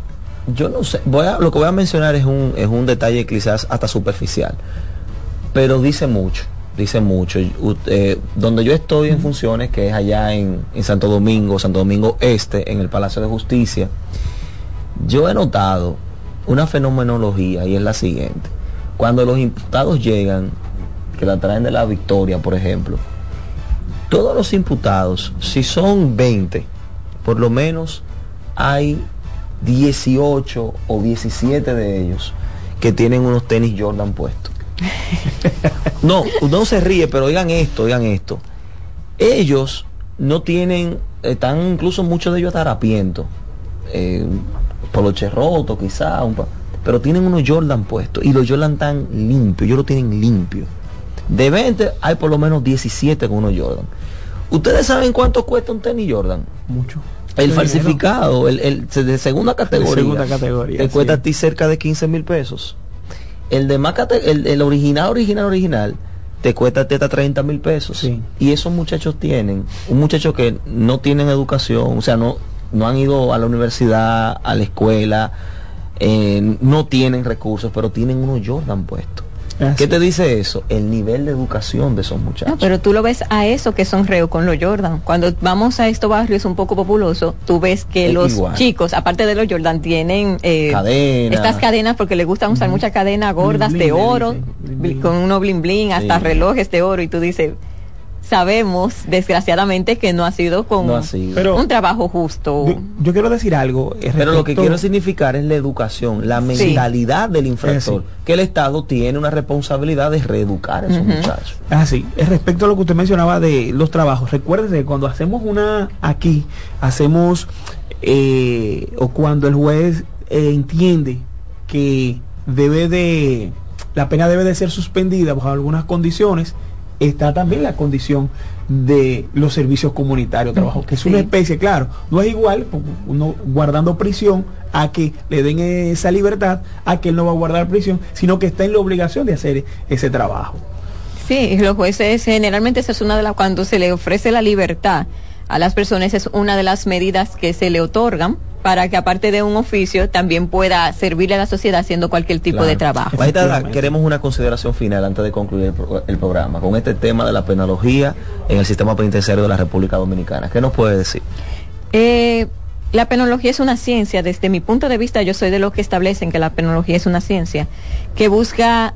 yo 0.47 0.69
no 0.69 0.83
sé, 0.83 1.01
voy 1.05 1.27
a, 1.27 1.37
lo 1.37 1.51
que 1.51 1.59
voy 1.59 1.67
a 1.67 1.71
mencionar 1.71 2.15
es 2.15 2.25
un, 2.25 2.53
es 2.57 2.67
un 2.67 2.87
detalle 2.87 3.25
quizás 3.27 3.67
hasta 3.69 3.87
superficial, 3.87 4.55
pero 5.53 5.79
dice 5.79 6.07
mucho, 6.07 6.45
dice 6.77 7.01
mucho. 7.01 7.39
U- 7.59 7.75
eh, 7.87 8.19
donde 8.35 8.63
yo 8.63 8.73
estoy 8.73 9.09
en 9.09 9.19
funciones, 9.19 9.69
que 9.69 9.87
es 9.87 9.93
allá 9.93 10.33
en, 10.33 10.65
en 10.73 10.83
Santo 10.83 11.07
Domingo, 11.07 11.59
Santo 11.59 11.79
Domingo 11.79 12.17
Este, 12.19 12.71
en 12.71 12.79
el 12.79 12.89
Palacio 12.89 13.21
de 13.21 13.27
Justicia, 13.27 13.89
yo 15.07 15.29
he 15.29 15.33
notado 15.33 15.95
una 16.47 16.67
fenomenología 16.67 17.65
y 17.65 17.75
es 17.75 17.81
la 17.81 17.93
siguiente. 17.93 18.49
Cuando 18.97 19.25
los 19.25 19.37
imputados 19.37 20.01
llegan, 20.03 20.51
que 21.19 21.25
la 21.25 21.37
traen 21.37 21.63
de 21.63 21.71
la 21.71 21.85
victoria, 21.85 22.39
por 22.39 22.53
ejemplo, 22.53 22.97
todos 24.09 24.35
los 24.35 24.53
imputados, 24.53 25.33
si 25.39 25.63
son 25.63 26.15
20, 26.15 26.65
por 27.25 27.39
lo 27.39 27.49
menos 27.49 28.03
hay 28.55 29.01
18 29.63 30.73
o 30.87 31.01
17 31.01 31.73
de 31.73 32.01
ellos 32.01 32.33
que 32.79 32.93
tienen 32.93 33.21
unos 33.21 33.47
tenis 33.47 33.73
Jordan 33.79 34.13
puestos. 34.13 34.53
No, 36.01 36.23
no 36.49 36.65
se 36.65 36.79
ríe, 36.81 37.07
pero 37.07 37.25
oigan 37.25 37.49
esto, 37.49 37.83
oigan 37.83 38.03
esto. 38.03 38.39
Ellos 39.17 39.85
no 40.19 40.41
tienen, 40.43 40.99
están 41.23 41.61
incluso 41.73 42.03
muchos 42.03 42.33
de 42.33 42.39
ellos 42.41 42.55
harapientos, 42.55 43.25
eh, 43.91 44.25
poloche 44.91 45.29
roto 45.29 45.77
quizá, 45.77 46.23
un 46.23 46.35
pa- 46.35 46.47
pero 46.83 47.01
tienen 47.01 47.25
unos 47.25 47.41
Jordan 47.47 47.85
puestos 47.85 48.23
y 48.23 48.31
los 48.33 48.47
Jordan 48.47 48.77
tan 48.77 49.07
limpios, 49.11 49.65
ellos 49.65 49.77
lo 49.77 49.83
tienen 49.83 50.21
limpio. 50.21 50.65
De 51.27 51.49
20 51.49 51.93
hay 52.01 52.15
por 52.15 52.29
lo 52.29 52.37
menos 52.37 52.63
17 52.63 53.27
con 53.27 53.37
unos 53.39 53.53
Jordan. 53.57 53.85
¿Ustedes 54.51 54.85
saben 54.85 55.11
cuánto 55.11 55.43
cuesta 55.45 55.71
un 55.71 55.79
tenis 55.79 56.11
Jordan? 56.11 56.45
Mucho. 56.67 56.99
El 57.35 57.51
falsificado, 57.51 58.47
el, 58.47 58.59
el 58.59 58.87
de 58.87 59.17
segunda 59.17 59.55
categoría, 59.55 59.95
segunda 59.95 60.25
categoría, 60.27 60.77
te 60.77 60.83
sí. 60.83 60.89
cuesta 60.93 61.13
a 61.13 61.17
ti 61.21 61.33
cerca 61.33 61.67
de 61.67 61.77
15 61.79 62.07
mil 62.07 62.23
pesos. 62.23 62.77
El 63.49 63.67
de 63.67 63.77
más 63.77 63.93
cate- 63.93 64.29
el, 64.31 64.47
el 64.47 64.61
original, 64.61 65.09
original, 65.09 65.45
original, 65.45 65.95
te 66.41 66.53
cuesta 66.53 66.81
a 66.81 66.87
ti 66.87 66.95
hasta 66.95 67.09
30 67.09 67.43
mil 67.43 67.59
pesos. 67.59 67.97
Sí. 67.99 68.21
Y 68.39 68.51
esos 68.51 68.71
muchachos 68.73 69.15
tienen, 69.19 69.65
un 69.87 69.99
muchacho 69.99 70.33
que 70.33 70.57
no 70.65 70.99
tienen 70.99 71.29
educación, 71.29 71.97
o 71.97 72.01
sea, 72.01 72.17
no, 72.17 72.37
no 72.71 72.87
han 72.87 72.97
ido 72.97 73.33
a 73.33 73.37
la 73.37 73.45
universidad, 73.45 74.37
a 74.43 74.55
la 74.55 74.63
escuela, 74.63 75.31
eh, 75.99 76.57
no 76.61 76.85
tienen 76.87 77.23
recursos, 77.23 77.71
pero 77.73 77.89
tienen 77.91 78.17
unos 78.17 78.45
Jordan 78.45 78.83
puestos. 78.85 79.25
Así. 79.59 79.75
¿Qué 79.77 79.87
te 79.87 79.99
dice 79.99 80.39
eso? 80.39 80.63
El 80.67 80.89
nivel 80.91 81.25
de 81.25 81.31
educación 81.31 81.95
de 81.95 82.01
esos 82.01 82.19
muchachos. 82.19 82.47
No, 82.49 82.57
pero 82.57 82.79
tú 82.79 82.91
lo 82.91 83.01
ves 83.01 83.23
a 83.29 83.45
eso 83.45 83.73
que 83.73 83.85
son 83.85 84.05
reo 84.05 84.29
con 84.29 84.45
los 84.45 84.57
Jordan. 84.59 84.99
Cuando 85.03 85.33
vamos 85.39 85.79
a 85.79 85.87
estos 85.87 86.09
barrios 86.09 86.43
un 86.45 86.55
poco 86.55 86.75
populosos, 86.75 87.35
tú 87.45 87.59
ves 87.59 87.85
que 87.85 88.07
Es 88.07 88.13
los 88.13 88.33
igual. 88.33 88.55
chicos, 88.55 88.93
aparte 88.93 89.25
de 89.25 89.35
los 89.35 89.47
Jordan, 89.49 89.81
tienen 89.81 90.37
eh, 90.43 90.69
Cadenas. 90.71 91.39
estas 91.39 91.55
cadenas 91.57 91.95
porque 91.95 92.15
les 92.17 92.25
gustan 92.25 92.51
usar 92.51 92.67
muchas 92.69 92.91
cadenas 92.91 93.33
gordas 93.33 93.71
Bling, 93.71 93.79
de 93.87 93.91
bling, 93.93 94.03
oro, 94.05 94.35
bling, 94.59 94.99
con 95.01 95.15
unos 95.15 95.39
bling 95.39 95.61
bling, 95.61 95.93
hasta 95.93 96.17
Sí. 96.17 96.23
relojes 96.23 96.69
de 96.71 96.81
oro, 96.81 97.01
y 97.01 97.07
tú 97.07 97.19
dices, 97.21 97.53
sabemos 98.27 98.93
desgraciadamente 99.07 99.97
que 99.97 100.13
no 100.13 100.25
ha 100.25 100.31
sido 100.31 100.63
con 100.67 100.87
No 100.87 100.95
ha 100.95 101.03
sido. 101.03 101.35
Pero- 101.35 101.55
un 101.57 101.67
trabajo 101.67 102.09
justo. 102.09 102.65
Yo, 102.67 102.79
yo 103.01 103.13
quiero 103.13 103.29
decir 103.29 103.55
algo. 103.55 103.95
eh, 104.01 104.11
Pero 104.15 104.31
lo 104.33 104.43
que 104.43 104.55
quiero 104.55 104.77
significar 104.77 105.35
es 105.35 105.45
la 105.45 105.53
educación, 105.55 106.27
la 106.27 106.41
mentalidad 106.41 107.29
del 107.29 107.47
infractor, 107.47 108.03
que 108.25 108.33
el 108.33 108.39
Estado 108.39 108.83
tiene 108.83 109.17
una 109.19 109.29
responsabilidad 109.29 110.11
de 110.11 110.19
reeducar 110.19 110.85
a 110.85 110.87
esos 110.87 111.05
muchachos. 111.05 111.57
Ah, 111.69 111.85
sí. 111.85 112.05
Eh, 112.17 112.25
Respecto 112.25 112.65
a 112.65 112.67
lo 112.67 112.75
que 112.75 112.81
usted 112.81 112.95
mencionaba 112.95 113.39
de 113.39 113.71
los 113.73 113.91
trabajos, 113.91 114.31
recuérdese 114.31 114.75
que 114.77 114.85
cuando 114.85 115.07
hacemos 115.07 115.41
una 115.45 115.89
aquí, 116.01 116.45
hacemos, 116.81 117.47
eh, 118.01 118.91
o 118.97 119.09
cuando 119.09 119.47
el 119.47 119.53
juez 119.53 120.03
eh, 120.29 120.51
entiende 120.53 121.19
que 121.67 122.19
debe 122.45 122.87
de, 122.89 123.51
la 123.95 124.09
pena 124.09 124.27
debe 124.27 124.43
de 124.43 124.55
ser 124.55 124.71
suspendida 124.71 125.33
bajo 125.33 125.49
algunas 125.49 125.83
condiciones, 125.85 126.55
está 126.99 127.33
también 127.33 127.63
la 127.63 127.73
condición 127.73 128.29
de 128.67 129.27
los 129.33 129.53
servicios 129.53 129.93
comunitarios 129.93 130.55
de 130.55 130.61
trabajo, 130.61 130.85
que 130.85 130.95
es 130.95 131.05
una 131.05 131.19
especie, 131.19 131.57
claro, 131.57 131.87
no 132.09 132.21
es 132.21 132.29
igual 132.29 132.63
pues, 132.63 132.83
uno 133.07 133.35
guardando 133.45 133.97
prisión 133.97 134.45
a 134.73 134.91
que 134.91 135.13
le 135.29 135.43
den 135.43 135.59
esa 135.59 136.11
libertad, 136.11 136.61
a 136.83 136.99
que 136.99 137.09
él 137.09 137.15
no 137.15 137.25
va 137.25 137.31
a 137.31 137.35
guardar 137.35 137.67
prisión, 137.67 137.99
sino 138.13 138.39
que 138.39 138.47
está 138.47 138.65
en 138.65 138.73
la 138.73 138.79
obligación 138.79 139.25
de 139.25 139.33
hacer 139.33 139.65
ese 139.87 140.09
trabajo. 140.09 140.57
Sí, 141.27 141.57
los 141.57 141.75
jueces 141.75 142.23
generalmente 142.23 142.79
esa 142.79 142.91
es 142.91 143.01
una 143.01 143.17
de 143.17 143.23
las 143.23 143.33
cuando 143.33 143.65
se 143.65 143.79
le 143.79 143.91
ofrece 143.91 144.31
la 144.31 144.41
libertad 144.41 145.07
a 145.47 145.59
las 145.59 145.73
personas 145.73 146.13
es 146.13 146.27
una 146.31 146.57
de 146.57 146.63
las 146.63 146.87
medidas 146.87 147.35
que 147.35 147.53
se 147.53 147.69
le 147.69 147.81
otorgan 147.81 148.37
para 148.65 148.89
que 148.89 148.97
aparte 148.97 149.29
de 149.29 149.43
un 149.43 149.55
oficio 149.57 150.09
también 150.09 150.47
pueda 150.47 150.91
servirle 150.91 151.35
a 151.35 151.37
la 151.37 151.45
sociedad 151.45 151.81
haciendo 151.81 152.09
cualquier 152.09 152.39
tipo 152.39 152.55
Claro. 152.57 152.69
de 152.69 152.75
trabajo. 152.75 153.15
Queremos 153.71 154.01
una 154.01 154.19
consideración 154.19 154.73
final 154.73 155.05
antes 155.05 155.23
de 155.23 155.31
concluir 155.31 155.65
el, 155.67 155.73
pro- 155.73 156.03
el 156.07 156.17
programa 156.17 156.59
con 156.59 156.75
este 156.75 156.95
tema 156.95 157.27
de 157.27 157.31
la 157.31 157.45
penología 157.45 158.15
en 158.49 158.57
el 158.57 158.65
sistema 158.65 158.95
penitenciario 158.95 159.43
de 159.43 159.49
la 159.49 159.57
República 159.57 159.97
Dominicana. 159.97 160.49
¿Qué 160.49 160.61
nos 160.61 160.71
puede 160.73 160.97
decir? 160.97 161.21
Eh, 161.91 162.47
la 162.91 163.07
penología 163.07 163.51
es 163.51 163.59
una 163.59 163.77
ciencia, 163.77 164.23
desde 164.23 164.49
mi 164.49 164.61
punto 164.61 164.89
de 164.89 164.97
vista 164.97 165.21
yo 165.21 165.35
soy 165.35 165.51
de 165.51 165.59
los 165.59 165.71
que 165.71 165.81
establecen 165.81 166.31
que 166.31 166.39
la 166.39 166.49
penología 166.49 166.95
es 166.95 167.05
una 167.05 167.21
ciencia 167.21 167.67
que 168.15 168.29
busca, 168.29 168.95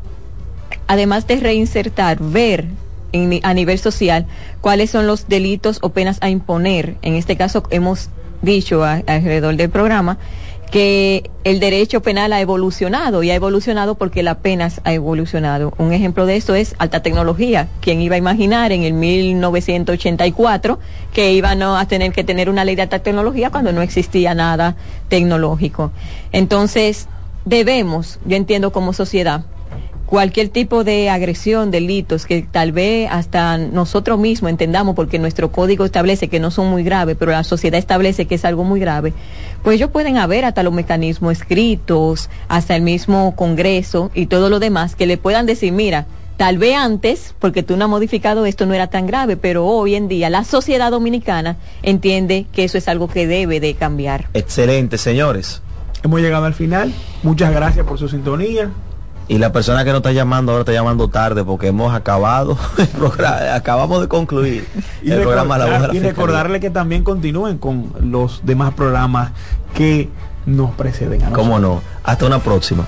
además 0.88 1.28
de 1.28 1.36
reinsertar, 1.42 2.18
ver 2.20 2.66
en 3.12 3.40
a 3.44 3.54
nivel 3.54 3.78
social 3.78 4.26
cuáles 4.62 4.90
son 4.90 5.06
los 5.06 5.28
delitos 5.28 5.78
o 5.84 5.90
penas 5.90 6.18
a 6.22 6.30
imponer. 6.32 6.96
En 7.04 7.14
este 7.14 7.38
caso 7.38 7.62
hemos 7.70 8.10
dicho 8.42 8.84
a- 8.84 9.02
alrededor 9.08 9.56
del 9.56 9.70
programa 9.70 10.18
que 10.72 11.32
el 11.46 11.60
derecho 11.60 12.02
penal 12.04 12.32
ha 12.32 12.42
evolucionado 12.42 13.24
y 13.24 13.32
ha 13.32 13.36
evolucionado 13.36 13.96
porque 13.96 14.22
la 14.22 14.36
pena 14.38 14.70
ha 14.84 14.94
evolucionado. 14.94 15.74
Un 15.80 15.94
ejemplo 15.94 16.28
de 16.28 16.36
esto 16.36 16.54
es 16.54 16.76
alta 16.78 17.02
tecnología. 17.02 17.70
¿Quién 17.82 18.02
iba 18.02 18.14
a 18.14 18.20
imaginar 18.20 18.72
en 18.72 18.84
el 18.84 18.94
1984 18.94 20.80
que 21.12 21.34
iban 21.34 21.64
a 21.64 21.88
tener 21.88 22.12
que 22.12 22.24
tener 22.24 22.50
una 22.52 22.66
ley 22.66 22.76
de 22.76 22.84
alta 22.84 23.00
tecnología 23.00 23.50
cuando 23.50 23.72
no 23.72 23.82
existía 23.82 24.36
nada 24.36 24.76
tecnológico? 25.08 25.92
Entonces, 26.32 27.08
debemos, 27.46 28.20
yo 28.26 28.36
entiendo 28.38 28.72
como 28.72 28.94
sociedad, 28.94 29.46
cualquier 30.10 30.50
tipo 30.50 30.84
de 30.84 31.12
agresión, 31.12 31.70
delitos 31.70 32.26
que 32.26 32.42
tal 32.42 32.72
vez 32.72 33.08
hasta 33.12 33.60
nosotros 33.60 34.18
mismos 34.18 34.50
entendamos 34.50 34.96
porque 34.96 35.20
nuestro 35.20 35.52
código 35.52 35.86
establece 35.86 36.30
que 36.30 36.40
no 36.40 36.50
son 36.50 36.68
muy 36.68 36.84
graves, 36.84 37.16
pero 37.18 37.32
la 37.32 37.44
sociedad 37.44 37.78
establece 37.78 38.26
que 38.26 38.34
es 38.34 38.44
algo 38.44 38.64
muy 38.64 38.80
grave, 38.80 39.14
pues 39.62 39.76
ellos 39.76 39.92
pueden 39.92 40.18
haber 40.18 40.46
hasta 40.46 40.64
los 40.64 40.74
mecanismos 40.74 41.34
escritos, 41.34 42.32
hasta 42.48 42.76
el 42.76 42.82
mismo 42.82 43.36
Congreso 43.36 44.10
y 44.16 44.26
todo 44.26 44.50
lo 44.50 44.60
demás 44.60 44.96
que 44.96 45.06
le 45.06 45.18
puedan 45.20 45.46
decir, 45.46 45.72
mira, 45.74 46.08
tal 46.38 46.58
vez 46.58 46.76
antes, 46.76 47.36
porque 47.38 47.62
tú 47.62 47.78
no 47.78 47.86
has 47.86 47.92
modificado 47.92 48.48
esto, 48.48 48.66
no 48.66 48.74
era 48.74 48.88
tan 48.88 49.06
grave, 49.06 49.38
pero 49.38 49.68
hoy 49.68 49.94
en 49.94 50.08
día 50.08 50.32
la 50.32 50.44
sociedad 50.44 50.90
dominicana 50.90 51.58
entiende 51.84 52.48
que 52.52 52.64
eso 52.64 52.80
es 52.80 52.88
algo 52.88 53.10
que 53.10 53.28
debe 53.28 53.60
de 53.60 53.76
cambiar. 53.76 54.28
Excelente, 54.34 54.98
señores. 54.98 55.62
Hemos 56.02 56.20
llegado 56.20 56.46
al 56.46 56.56
final. 56.56 56.92
Muchas 57.22 57.54
gracias 57.54 57.86
por 57.86 58.00
su 58.00 58.10
sintonía. 58.10 58.72
Y 59.30 59.38
la 59.38 59.52
persona 59.52 59.86
que 59.86 59.92
nos 59.92 60.00
está 60.00 60.12
llamando 60.12 60.52
ahora 60.52 60.64
está 60.64 60.74
llamando 60.74 61.08
tarde 61.08 61.44
porque 61.44 61.68
hemos 61.68 61.94
acabado 61.94 62.58
el 62.78 62.88
programa, 62.88 63.54
acabamos 63.54 64.02
de 64.02 64.08
concluir 64.08 64.68
Y, 65.04 65.12
el 65.12 65.22
programa 65.22 65.58
La 65.58 65.66
Voz 65.66 65.74
de 65.74 65.80
la 65.80 65.86
y 65.86 65.90
Fiscalía. 65.92 66.10
recordarle 66.12 66.60
que 66.60 66.72
también 66.72 67.04
continúen 67.04 67.60
con 67.60 67.94
los 68.02 68.42
demás 68.44 68.74
programas 68.74 69.32
que 69.76 70.10
nos 70.48 70.72
preceden 70.72 71.22
a 71.22 71.30
nosotros. 71.30 71.46
¿Cómo 71.46 71.60
no? 71.60 71.82
Hasta 72.04 72.26
una 72.26 72.40
próxima. 72.40 72.88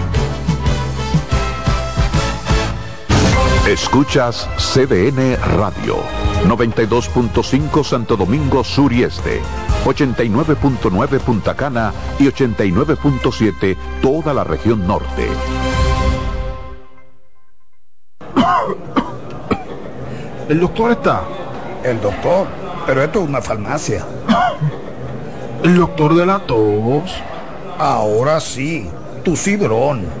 Escuchas 3.67 4.49
CDN 4.57 5.37
Radio, 5.55 5.97
92.5 6.47 7.83
Santo 7.83 8.17
Domingo 8.17 8.63
Sur 8.63 8.91
y 8.91 9.03
Este, 9.03 9.39
89.9 9.85 11.19
Punta 11.19 11.55
Cana 11.55 11.93
y 12.17 12.25
89.7 12.25 13.77
toda 14.01 14.33
la 14.33 14.43
región 14.43 14.87
norte. 14.87 15.27
¿El 20.49 20.59
doctor 20.59 20.91
está? 20.93 21.21
El 21.83 22.01
doctor, 22.01 22.47
pero 22.87 23.03
esto 23.03 23.21
es 23.21 23.29
una 23.29 23.43
farmacia. 23.43 24.03
¿El 25.63 25.75
doctor 25.77 26.15
de 26.15 26.25
la 26.25 26.39
tos? 26.39 27.13
Ahora 27.77 28.39
sí, 28.39 28.89
tu 29.23 29.35
cibrón. 29.35 30.20